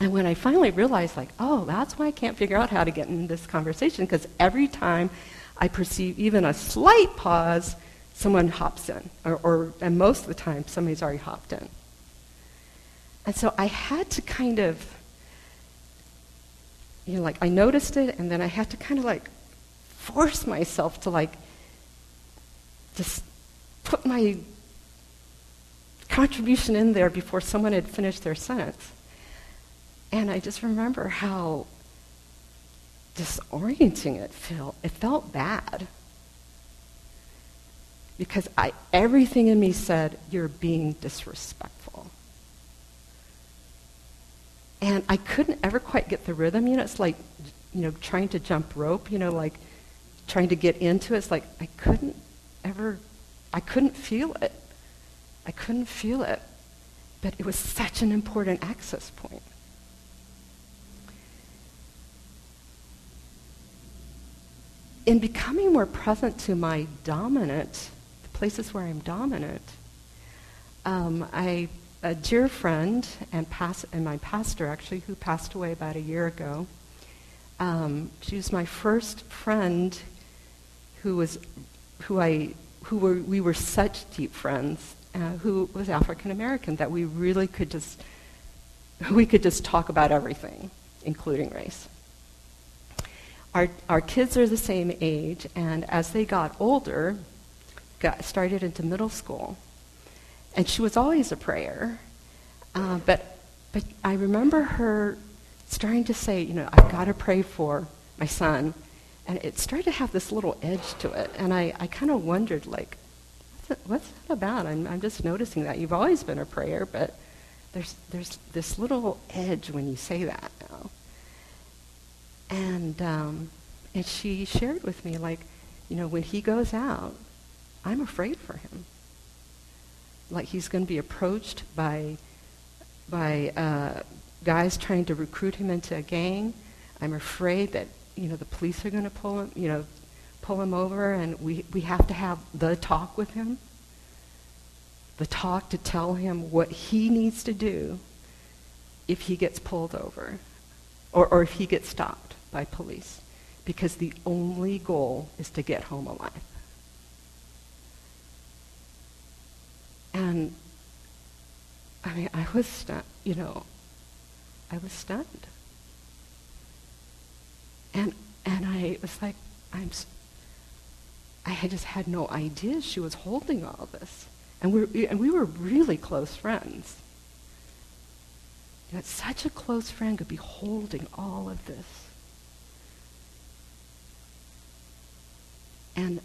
and 0.00 0.12
when 0.12 0.24
I 0.24 0.32
finally 0.32 0.70
realized, 0.70 1.16
like, 1.16 1.28
oh, 1.38 1.66
that's 1.66 1.98
why 1.98 2.06
I 2.06 2.10
can't 2.10 2.36
figure 2.36 2.56
out 2.56 2.70
how 2.70 2.84
to 2.84 2.90
get 2.90 3.08
in 3.08 3.26
this 3.26 3.46
conversation, 3.46 4.06
because 4.06 4.26
every 4.38 4.66
time 4.66 5.10
I 5.58 5.68
perceive 5.68 6.18
even 6.18 6.46
a 6.46 6.54
slight 6.54 7.16
pause, 7.16 7.76
someone 8.14 8.48
hops 8.48 8.88
in. 8.88 9.10
Or, 9.26 9.36
or, 9.42 9.72
and 9.82 9.98
most 9.98 10.22
of 10.22 10.28
the 10.28 10.34
time, 10.34 10.66
somebody's 10.66 11.02
already 11.02 11.18
hopped 11.18 11.52
in. 11.52 11.68
And 13.26 13.36
so 13.36 13.52
I 13.58 13.66
had 13.66 14.08
to 14.10 14.22
kind 14.22 14.58
of, 14.58 14.96
you 17.04 17.16
know, 17.16 17.22
like, 17.22 17.36
I 17.42 17.50
noticed 17.50 17.98
it, 17.98 18.18
and 18.18 18.30
then 18.30 18.40
I 18.40 18.46
had 18.46 18.70
to 18.70 18.78
kind 18.78 18.98
of 18.98 19.04
like 19.04 19.28
force 19.98 20.46
myself 20.46 21.02
to 21.02 21.10
like 21.10 21.34
just 22.96 23.22
put 23.84 24.06
my 24.06 24.38
contribution 26.08 26.74
in 26.74 26.94
there 26.94 27.10
before 27.10 27.42
someone 27.42 27.72
had 27.72 27.86
finished 27.86 28.24
their 28.24 28.34
sentence. 28.34 28.92
And 30.12 30.30
I 30.30 30.40
just 30.40 30.62
remember 30.62 31.08
how 31.08 31.66
disorienting 33.16 34.16
it 34.16 34.32
felt. 34.32 34.74
It 34.82 34.90
felt 34.90 35.32
bad. 35.32 35.86
Because 38.18 38.48
I, 38.58 38.72
everything 38.92 39.46
in 39.46 39.58
me 39.58 39.72
said, 39.72 40.18
you're 40.30 40.48
being 40.48 40.92
disrespectful. 40.92 42.10
And 44.82 45.04
I 45.08 45.16
couldn't 45.16 45.60
ever 45.62 45.78
quite 45.78 46.08
get 46.08 46.26
the 46.26 46.34
rhythm. 46.34 46.66
You 46.66 46.76
know, 46.76 46.82
it's 46.82 46.98
like, 46.98 47.16
you 47.74 47.82
know, 47.82 47.92
trying 48.00 48.28
to 48.28 48.38
jump 48.38 48.72
rope, 48.74 49.12
you 49.12 49.18
know, 49.18 49.30
like 49.30 49.54
trying 50.26 50.48
to 50.48 50.56
get 50.56 50.76
into 50.78 51.14
it. 51.14 51.18
It's 51.18 51.30
like 51.30 51.44
I 51.60 51.66
couldn't 51.76 52.16
ever, 52.64 52.98
I 53.52 53.60
couldn't 53.60 53.96
feel 53.96 54.34
it. 54.40 54.52
I 55.46 55.50
couldn't 55.52 55.86
feel 55.86 56.22
it. 56.22 56.40
But 57.22 57.34
it 57.38 57.44
was 57.44 57.56
such 57.56 58.02
an 58.02 58.12
important 58.12 58.64
access 58.64 59.10
point. 59.10 59.42
In 65.06 65.18
becoming 65.18 65.72
more 65.72 65.86
present 65.86 66.38
to 66.40 66.54
my 66.54 66.86
dominant, 67.04 67.90
the 68.22 68.28
places 68.30 68.74
where 68.74 68.84
I'm 68.84 69.00
dominant, 69.00 69.62
um, 70.84 71.28
I, 71.32 71.68
a 72.02 72.14
dear 72.14 72.48
friend 72.48 73.06
and, 73.32 73.48
past, 73.48 73.86
and 73.92 74.04
my 74.04 74.18
pastor, 74.18 74.66
actually, 74.66 75.00
who 75.00 75.14
passed 75.14 75.54
away 75.54 75.72
about 75.72 75.96
a 75.96 76.00
year 76.00 76.26
ago, 76.26 76.66
um, 77.58 78.10
she 78.22 78.36
was 78.36 78.52
my 78.52 78.64
first 78.64 79.22
friend 79.24 79.98
who 81.02 81.16
was, 81.16 81.38
who 82.02 82.20
I, 82.20 82.54
who 82.84 82.98
were, 82.98 83.14
we 83.14 83.40
were 83.40 83.54
such 83.54 84.08
deep 84.16 84.32
friends, 84.32 84.94
uh, 85.14 85.18
who 85.38 85.68
was 85.74 85.88
African 85.88 86.30
American, 86.30 86.76
that 86.76 86.90
we 86.90 87.04
really 87.04 87.46
could 87.46 87.70
just, 87.70 88.02
we 89.10 89.26
could 89.26 89.42
just 89.42 89.64
talk 89.64 89.88
about 89.88 90.12
everything, 90.12 90.70
including 91.04 91.50
race 91.50 91.88
our, 93.54 93.68
our 93.88 94.00
kids 94.00 94.36
are 94.36 94.46
the 94.46 94.56
same 94.56 94.96
age, 95.00 95.46
and 95.54 95.88
as 95.90 96.10
they 96.10 96.24
got 96.24 96.54
older, 96.60 97.16
got 97.98 98.24
started 98.24 98.62
into 98.62 98.82
middle 98.82 99.08
school, 99.08 99.56
and 100.56 100.68
she 100.68 100.82
was 100.82 100.96
always 100.96 101.32
a 101.32 101.36
prayer, 101.36 102.00
uh, 102.74 102.98
but 103.04 103.38
but 103.72 103.84
I 104.02 104.14
remember 104.14 104.62
her 104.62 105.16
starting 105.68 106.02
to 106.04 106.14
say, 106.14 106.42
you 106.42 106.54
know, 106.54 106.68
I've 106.72 106.90
got 106.90 107.04
to 107.04 107.14
pray 107.14 107.42
for 107.42 107.86
my 108.18 108.26
son, 108.26 108.74
and 109.26 109.38
it 109.44 109.58
started 109.58 109.84
to 109.84 109.90
have 109.92 110.10
this 110.10 110.32
little 110.32 110.58
edge 110.62 110.94
to 110.98 111.12
it, 111.12 111.30
and 111.38 111.54
I, 111.54 111.72
I 111.78 111.86
kind 111.86 112.10
of 112.10 112.24
wondered, 112.24 112.66
like, 112.66 112.96
what's, 113.56 113.70
it, 113.70 113.78
what's 113.86 114.08
that 114.08 114.32
about? 114.32 114.66
I'm, 114.66 114.86
I'm 114.88 115.00
just 115.00 115.22
noticing 115.24 115.64
that 115.64 115.78
you've 115.78 115.92
always 115.92 116.24
been 116.24 116.40
a 116.40 116.46
prayer, 116.46 116.84
but 116.84 117.16
there's 117.72 117.94
there's 118.10 118.38
this 118.52 118.78
little 118.78 119.20
edge 119.30 119.70
when 119.70 119.88
you 119.88 119.96
say 119.96 120.24
that 120.24 120.50
now. 120.68 120.90
And, 122.50 123.00
um, 123.00 123.50
and 123.94 124.04
she 124.04 124.44
shared 124.44 124.82
with 124.82 125.04
me, 125.04 125.16
like, 125.18 125.40
you 125.88 125.96
know, 125.96 126.08
when 126.08 126.22
he 126.22 126.40
goes 126.40 126.74
out, 126.74 127.14
I'm 127.84 128.00
afraid 128.00 128.36
for 128.38 128.56
him. 128.56 128.84
Like 130.30 130.46
he's 130.46 130.68
going 130.68 130.84
to 130.84 130.88
be 130.88 130.98
approached 130.98 131.62
by, 131.74 132.16
by 133.08 133.52
uh, 133.56 134.02
guys 134.44 134.76
trying 134.76 135.04
to 135.06 135.14
recruit 135.14 135.56
him 135.56 135.70
into 135.70 135.96
a 135.96 136.02
gang. 136.02 136.54
I'm 137.00 137.12
afraid 137.12 137.72
that, 137.72 137.86
you 138.16 138.28
know, 138.28 138.36
the 138.36 138.44
police 138.44 138.84
are 138.84 138.90
going 138.90 139.04
to 139.04 139.10
pull 139.10 139.40
him, 139.40 139.52
you 139.54 139.68
know, 139.68 139.84
pull 140.42 140.60
him 140.60 140.74
over 140.74 141.12
and 141.12 141.40
we, 141.40 141.64
we 141.72 141.82
have 141.82 142.06
to 142.08 142.14
have 142.14 142.38
the 142.54 142.76
talk 142.76 143.16
with 143.16 143.30
him. 143.34 143.58
The 145.18 145.26
talk 145.26 145.68
to 145.70 145.78
tell 145.78 146.14
him 146.14 146.50
what 146.50 146.68
he 146.68 147.10
needs 147.10 147.44
to 147.44 147.52
do 147.52 147.98
if 149.06 149.22
he 149.22 149.36
gets 149.36 149.58
pulled 149.58 149.94
over 149.94 150.38
or, 151.12 151.26
or 151.26 151.42
if 151.42 151.52
he 151.52 151.66
gets 151.66 151.88
stopped 151.88 152.29
by 152.50 152.64
police 152.64 153.20
because 153.64 153.96
the 153.96 154.12
only 154.26 154.78
goal 154.78 155.28
is 155.38 155.50
to 155.50 155.62
get 155.62 155.84
home 155.84 156.06
alive. 156.06 156.32
And 160.12 160.54
I 162.04 162.14
mean, 162.14 162.30
I 162.32 162.46
was 162.52 162.66
stunned, 162.66 163.04
you 163.24 163.34
know, 163.34 163.64
I 164.70 164.78
was 164.78 164.92
stunned. 164.92 165.46
And, 167.92 168.14
and 168.44 168.66
I 168.66 168.98
was 169.02 169.20
like, 169.20 169.36
I'm, 169.72 169.90
I 171.44 171.68
just 171.68 171.84
had 171.84 172.06
no 172.06 172.28
idea 172.28 172.80
she 172.80 173.00
was 173.00 173.14
holding 173.14 173.64
all 173.64 173.88
this. 173.92 174.26
And 174.62 174.72
we, 174.72 175.06
and 175.06 175.18
we 175.18 175.30
were 175.30 175.44
really 175.44 175.96
close 175.96 176.36
friends. 176.36 176.96
You 178.90 178.98
know, 178.98 179.02
such 179.02 179.44
a 179.44 179.50
close 179.50 179.90
friend 179.90 180.18
could 180.18 180.28
be 180.28 180.36
holding 180.36 181.06
all 181.14 181.48
of 181.48 181.64
this. 181.66 182.09
And 185.96 186.20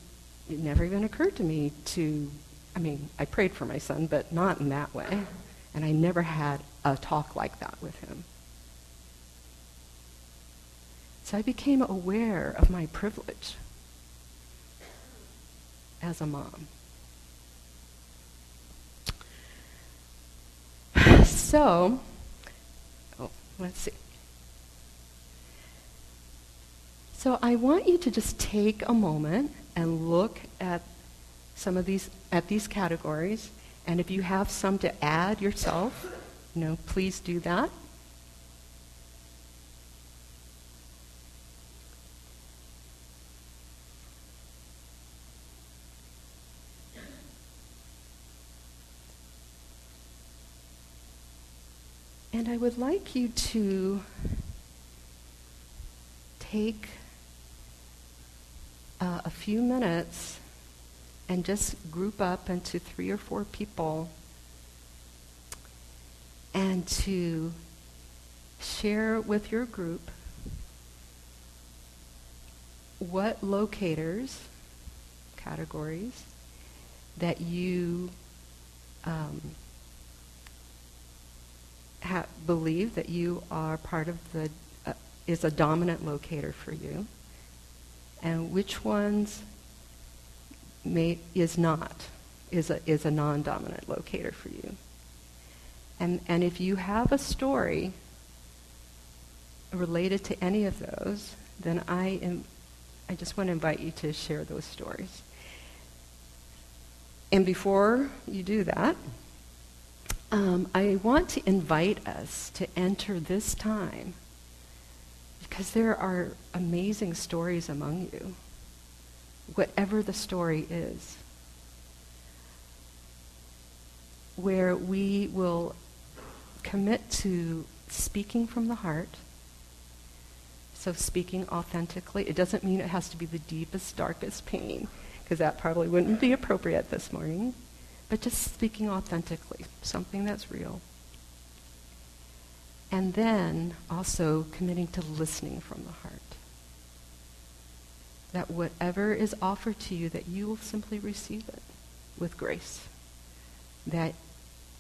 it 0.50 0.60
never 0.60 0.84
even 0.84 1.04
occurred 1.04 1.36
to 1.38 1.44
me 1.44 1.72
to, 1.86 2.32
I 2.76 2.80
mean, 2.80 3.10
I 3.18 3.26
prayed 3.26 3.54
for 3.54 3.66
my 3.66 3.78
son, 3.78 4.08
but 4.08 4.32
not 4.32 4.60
in 4.60 4.70
that 4.70 4.94
way. 4.94 5.24
And 5.74 5.84
I 5.84 5.92
never 5.92 6.22
had 6.22 6.62
a 6.84 6.96
talk 6.96 7.36
like 7.36 7.60
that 7.60 7.76
with 7.82 8.00
him. 8.02 8.24
So 11.24 11.38
I 11.38 11.42
became 11.42 11.82
aware 11.82 12.56
of 12.58 12.70
my 12.70 12.86
privilege 12.88 13.56
as 16.02 16.22
a 16.22 16.26
mom. 16.26 16.68
So, 21.26 22.00
oh, 23.20 23.30
let's 23.60 23.80
see. 23.80 23.92
So 27.26 27.40
I 27.42 27.56
want 27.56 27.88
you 27.88 27.98
to 27.98 28.12
just 28.12 28.40
take 28.40 28.88
a 28.88 28.94
moment 28.94 29.52
and 29.76 30.12
look 30.12 30.40
at 30.62 30.84
some 31.56 31.76
of 31.76 31.88
these 31.88 32.12
at 32.32 32.50
these 32.50 32.68
categories 32.68 33.50
and 33.88 34.00
if 34.00 34.12
you 34.12 34.22
have 34.22 34.52
some 34.52 34.78
to 34.78 35.04
add 35.04 35.42
yourself, 35.42 36.06
you 36.54 36.62
know, 36.62 36.78
please 36.86 37.20
do 37.20 37.40
that. 37.40 37.72
And 52.32 52.48
I 52.48 52.58
would 52.58 52.78
like 52.78 53.16
you 53.16 53.30
to 53.30 54.04
take 56.40 56.90
uh, 59.02 59.22
a 59.26 59.30
few 59.30 59.62
minutes 59.62 60.40
and 61.28 61.44
just 61.44 61.76
group 61.92 62.22
up 62.22 62.50
into 62.50 62.80
three 62.80 63.10
or 63.10 63.18
four 63.18 63.44
people 63.46 64.10
and 66.54 66.88
to 66.88 67.52
share 68.60 69.20
with 69.20 69.52
your 69.52 69.66
group 69.66 70.10
what 73.00 73.44
locators, 73.44 74.48
categories, 75.36 76.24
that 77.18 77.42
you 77.42 78.10
um, 79.04 79.42
ha- 82.04 82.26
believe 82.46 82.96
that 82.96 83.10
you 83.10 83.44
are 83.52 83.78
part 83.78 84.08
of 84.08 84.18
the, 84.32 84.50
uh, 84.86 84.94
is 85.28 85.44
a 85.44 85.52
dominant 85.52 86.06
locator 86.06 86.54
for 86.54 86.72
you 86.72 87.06
and 88.26 88.52
which 88.52 88.84
ones 88.84 89.44
may, 90.84 91.20
is 91.36 91.60
not, 91.60 92.08
is 92.50 92.72
a, 92.72 92.80
is 92.90 93.06
a 93.06 93.12
non-dominant 93.12 93.88
locator 93.88 94.32
for 94.32 94.50
you. 94.50 94.76
And, 96.00 96.20
and 96.28 96.44
if 96.44 96.60
you 96.60 96.76
have 96.76 97.12
a 97.12 97.20
story 97.20 97.94
related 99.72 100.24
to 100.26 100.44
any 100.44 100.66
of 100.66 100.80
those, 100.80 101.36
then 101.60 101.84
I, 101.88 102.20
am, 102.24 102.44
I 103.08 103.14
just 103.14 103.38
want 103.38 103.48
to 103.48 103.52
invite 103.52 103.80
you 103.80 103.92
to 103.92 104.12
share 104.12 104.44
those 104.44 104.66
stories. 104.66 105.22
And 107.32 107.46
before 107.46 108.10
you 108.28 108.42
do 108.42 108.64
that, 108.64 108.96
um, 110.32 110.68
I 110.74 111.00
want 111.04 111.30
to 111.30 111.48
invite 111.48 112.06
us 112.08 112.50
to 112.56 112.68
enter 112.76 113.20
this 113.20 113.54
time 113.54 114.16
because 115.56 115.72
there 115.72 115.96
are 115.96 116.34
amazing 116.54 117.14
stories 117.14 117.70
among 117.70 118.10
you, 118.12 118.36
whatever 119.56 120.04
the 120.04 120.12
story 120.12 120.68
is, 120.70 121.16
where 124.36 124.76
we 124.76 125.30
will 125.32 125.74
commit 126.62 127.10
to 127.10 127.64
speaking 127.88 128.46
from 128.46 128.68
the 128.68 128.76
heart. 128.76 129.08
So, 130.74 130.92
speaking 130.92 131.48
authentically. 131.48 132.28
It 132.28 132.36
doesn't 132.36 132.66
mean 132.66 132.82
it 132.82 132.90
has 132.90 133.08
to 133.08 133.18
be 133.18 133.26
the 133.26 133.40
deepest, 133.40 133.96
darkest 133.96 134.46
pain, 134.46 134.90
because 135.24 135.40
that 135.40 135.58
probably 135.58 135.88
wouldn't 135.88 136.20
be 136.20 136.34
appropriate 136.34 136.90
this 136.90 137.14
morning. 137.14 137.54
But 138.10 138.20
just 138.20 138.54
speaking 138.54 138.90
authentically, 138.90 139.64
something 139.82 140.26
that's 140.26 140.52
real. 140.52 140.82
And 142.92 143.14
then 143.14 143.74
also 143.90 144.46
committing 144.52 144.88
to 144.88 145.02
listening 145.02 145.60
from 145.60 145.84
the 145.84 145.92
heart. 145.92 146.22
That 148.32 148.52
whatever 148.52 149.14
is 149.14 149.36
offered 149.42 149.80
to 149.82 149.96
you, 149.96 150.10
that 150.10 150.28
you 150.28 150.48
will 150.48 150.58
simply 150.58 151.00
receive 151.00 151.48
it 151.50 151.62
with 152.18 152.38
grace. 152.38 152.88
That 153.88 154.14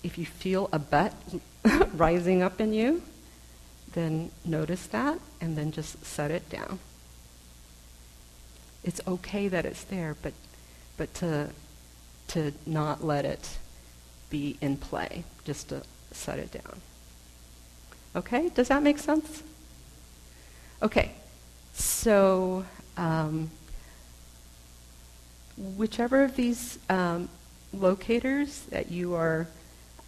if 0.03 0.17
you 0.17 0.25
feel 0.25 0.69
a 0.71 0.79
but 0.79 1.13
rising 1.93 2.43
up 2.43 2.61
in 2.61 2.73
you, 2.73 3.01
then 3.93 4.29
notice 4.43 4.85
that 4.87 5.19
and 5.41 5.57
then 5.57 5.71
just 5.71 6.05
set 6.05 6.29
it 6.29 6.49
down. 6.49 6.79
It's 8.83 9.01
okay 9.07 9.47
that 9.47 9.65
it's 9.65 9.83
there, 9.83 10.15
but 10.21 10.33
but 10.97 11.13
to 11.15 11.49
to 12.27 12.51
not 12.65 13.03
let 13.03 13.25
it 13.25 13.57
be 14.29 14.57
in 14.61 14.77
play, 14.77 15.23
just 15.43 15.69
to 15.69 15.81
set 16.11 16.39
it 16.39 16.51
down. 16.51 16.81
Okay, 18.15 18.49
does 18.49 18.69
that 18.69 18.81
make 18.81 18.97
sense? 18.97 19.43
Okay, 20.81 21.11
so 21.73 22.65
um, 22.95 23.51
whichever 25.57 26.23
of 26.23 26.35
these 26.35 26.79
um, 26.89 27.27
locators 27.73 28.61
that 28.69 28.89
you 28.89 29.15
are 29.15 29.47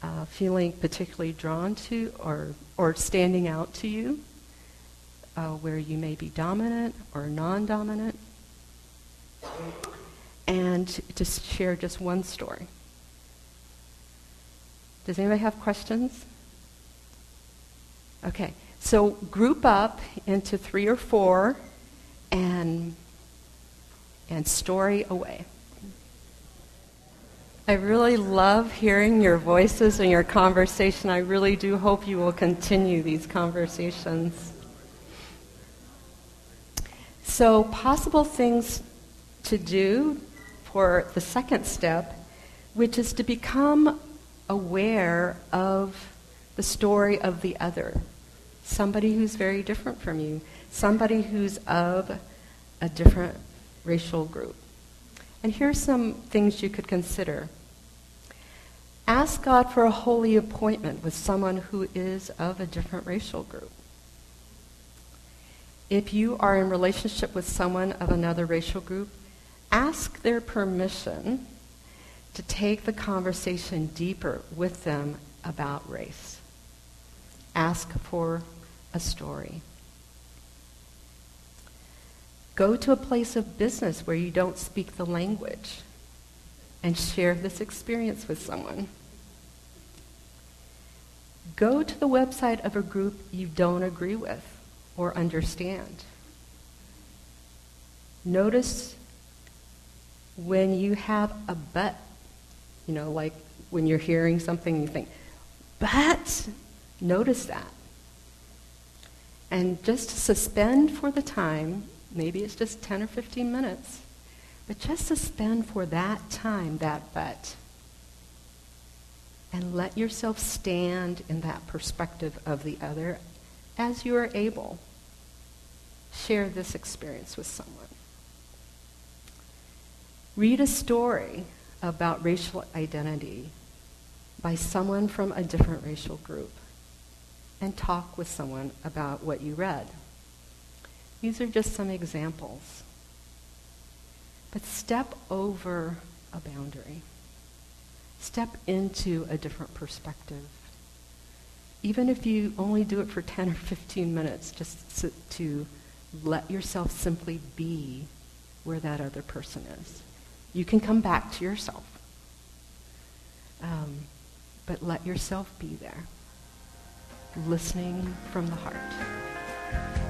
uh, 0.02 0.24
feeling 0.26 0.72
particularly 0.72 1.34
drawn 1.34 1.76
to 1.76 2.14
or, 2.20 2.54
or 2.78 2.96
standing 2.96 3.48
out 3.48 3.74
to 3.74 3.90
you, 3.90 4.20
uh, 5.36 5.50
where 5.56 5.78
you 5.78 5.98
may 5.98 6.16
be 6.16 6.30
dominant 6.30 6.96
or 7.14 7.28
non 7.28 7.66
dominant, 7.66 8.18
and 10.48 10.88
to 11.16 11.26
share 11.26 11.76
just 11.76 12.00
one 12.00 12.24
story. 12.24 12.68
Does 15.06 15.20
anybody 15.20 15.40
have 15.40 15.60
questions? 15.60 16.26
Okay, 18.26 18.54
so 18.80 19.12
group 19.12 19.66
up 19.66 20.00
into 20.26 20.58
three 20.58 20.88
or 20.88 20.96
four 20.96 21.56
and, 22.32 22.96
and 24.30 24.48
story 24.48 25.06
away. 25.10 25.46
I 27.70 27.74
really 27.74 28.16
love 28.16 28.72
hearing 28.72 29.22
your 29.22 29.38
voices 29.38 30.00
and 30.00 30.10
your 30.10 30.24
conversation. 30.24 31.10
I 31.10 31.18
really 31.18 31.58
do 31.58 31.78
hope 31.78 32.08
you 32.08 32.18
will 32.18 32.32
continue 32.32 33.04
these 33.04 33.28
conversations. 33.28 34.54
So, 37.24 37.66
possible 37.66 38.24
things 38.24 38.82
to 39.44 39.58
do 39.58 40.20
for 40.64 41.12
the 41.14 41.20
second 41.20 41.66
step, 41.66 42.18
which 42.74 42.98
is 42.98 43.12
to 43.14 43.24
become 43.24 44.00
aware 44.48 45.36
of 45.52 46.17
the 46.58 46.64
story 46.64 47.22
of 47.22 47.42
the 47.42 47.56
other. 47.60 48.02
Somebody 48.64 49.16
who's 49.16 49.36
very 49.36 49.64
different 49.64 50.02
from 50.02 50.20
you, 50.20 50.42
somebody 50.70 51.22
who's 51.22 51.58
of 51.60 52.20
a 52.82 52.90
different 52.90 53.38
racial 53.86 54.26
group. 54.26 54.56
And 55.42 55.54
here's 55.54 55.80
some 55.80 56.16
things 56.16 56.62
you 56.62 56.70
could 56.70 56.88
consider. 56.88 57.48
Ask 59.08 59.44
God 59.44 59.72
for 59.72 59.86
a 59.86 59.92
holy 59.92 60.36
appointment 60.36 61.04
with 61.04 61.14
someone 61.14 61.58
who 61.58 61.88
is 61.96 62.30
of 62.32 62.60
a 62.60 62.66
different 62.66 63.06
racial 63.06 63.44
group. 63.44 63.72
If 65.90 66.14
you 66.14 66.38
are 66.40 66.58
in 66.58 66.70
relationship 66.70 67.34
with 67.34 67.48
someone 67.48 67.94
of 67.94 68.10
another 68.10 68.46
racial 68.46 68.82
group, 68.82 69.10
ask 69.72 70.22
their 70.24 70.42
permission 70.42 71.46
to 72.34 72.42
take 72.42 72.84
the 72.84 72.92
conversation 72.92 73.88
deeper 73.88 74.42
with 74.54 74.84
them 74.84 75.16
about 75.46 75.90
race. 75.90 76.37
Ask 77.58 77.92
for 78.00 78.44
a 78.94 79.00
story. 79.00 79.62
Go 82.56 82.76
to 82.76 82.92
a 82.92 82.96
place 82.96 83.36
of 83.36 83.58
business 83.58 84.06
where 84.06 84.16
you 84.16 84.30
don't 84.30 84.60
speak 84.60 84.96
the 84.96 85.08
language 85.08 85.80
and 86.84 86.96
share 86.96 87.34
this 87.34 87.60
experience 87.60 88.28
with 88.28 88.40
someone. 88.40 88.88
Go 91.56 91.82
to 91.82 92.00
the 92.00 92.08
website 92.08 92.64
of 92.64 92.76
a 92.76 92.84
group 92.84 93.20
you 93.32 93.48
don't 93.48 93.82
agree 93.82 94.16
with 94.16 94.46
or 94.96 95.18
understand. 95.18 96.04
Notice 98.24 98.96
when 100.36 100.76
you 100.76 100.94
have 100.94 101.32
a 101.48 101.56
but, 101.56 101.96
you 102.86 102.94
know, 102.94 103.12
like 103.12 103.34
when 103.72 103.88
you're 103.88 103.98
hearing 103.98 104.40
something, 104.40 104.80
you 104.80 104.88
think, 104.88 105.10
but, 105.80 106.48
notice 107.02 107.46
that. 107.46 107.72
And 109.50 109.82
just 109.84 110.10
suspend 110.10 110.92
for 110.92 111.12
the 111.12 111.22
time, 111.22 111.84
maybe 112.14 112.44
it's 112.44 112.56
just 112.56 112.82
10 112.82 113.04
or 113.04 113.08
15 113.08 113.52
minutes, 113.52 114.02
but 114.68 114.80
just 114.80 115.08
suspend 115.08 115.66
for 115.68 115.86
that 115.86 116.30
time, 116.30 116.80
that 116.80 117.14
but. 117.14 117.56
And 119.54 119.74
let 119.74 119.98
yourself 119.98 120.38
stand 120.38 121.24
in 121.30 121.42
that 121.42 121.66
perspective 121.68 122.38
of 122.46 122.64
the 122.64 122.78
other 122.82 123.20
as 123.78 124.06
you 124.06 124.16
are 124.16 124.30
able. 124.34 124.78
Share 126.14 126.50
this 126.50 126.76
experience 126.76 127.38
with 127.38 127.48
someone. 127.48 127.88
Read 130.36 130.60
a 130.60 130.68
story 130.68 131.46
about 131.82 132.24
racial 132.24 132.66
identity 132.76 133.50
by 134.42 134.56
someone 134.56 135.08
from 135.08 135.32
a 135.32 135.44
different 135.44 135.86
racial 135.86 136.18
group 136.18 136.52
and 137.60 137.76
talk 137.76 138.18
with 138.18 138.28
someone 138.28 138.72
about 138.84 139.24
what 139.24 139.42
you 139.42 139.56
read. 139.56 139.88
These 141.22 141.42
are 141.42 141.48
just 141.48 141.74
some 141.74 141.90
examples. 141.90 142.84
But 144.52 144.64
step 144.64 145.16
over 145.30 145.98
a 146.34 146.40
boundary. 146.40 147.02
Step 148.20 148.50
into 148.68 149.28
a 149.30 149.38
different 149.38 149.74
perspective. 149.74 150.46
Even 151.84 152.10
if 152.10 152.26
you 152.26 152.54
only 152.58 152.84
do 152.84 153.00
it 153.02 153.10
for 153.10 153.22
10 153.24 153.50
or 153.50 153.54
15 153.54 154.14
minutes, 154.14 154.52
just 154.52 154.78
to 155.32 155.66
let 156.24 156.50
yourself 156.50 156.92
simply 156.92 157.40
be 157.56 158.06
where 158.64 158.80
that 158.80 159.02
other 159.02 159.22
person 159.22 159.66
is. 159.80 160.02
You 160.54 160.66
can 160.66 160.80
come 160.80 161.02
back 161.02 161.32
to 161.34 161.44
yourself. 161.44 161.84
Um, 163.62 164.08
but 164.66 164.84
let 164.84 165.06
yourself 165.06 165.52
be 165.60 165.76
there, 165.76 166.04
listening 167.46 168.16
from 168.32 168.48
the 168.48 168.56
heart. 168.56 170.07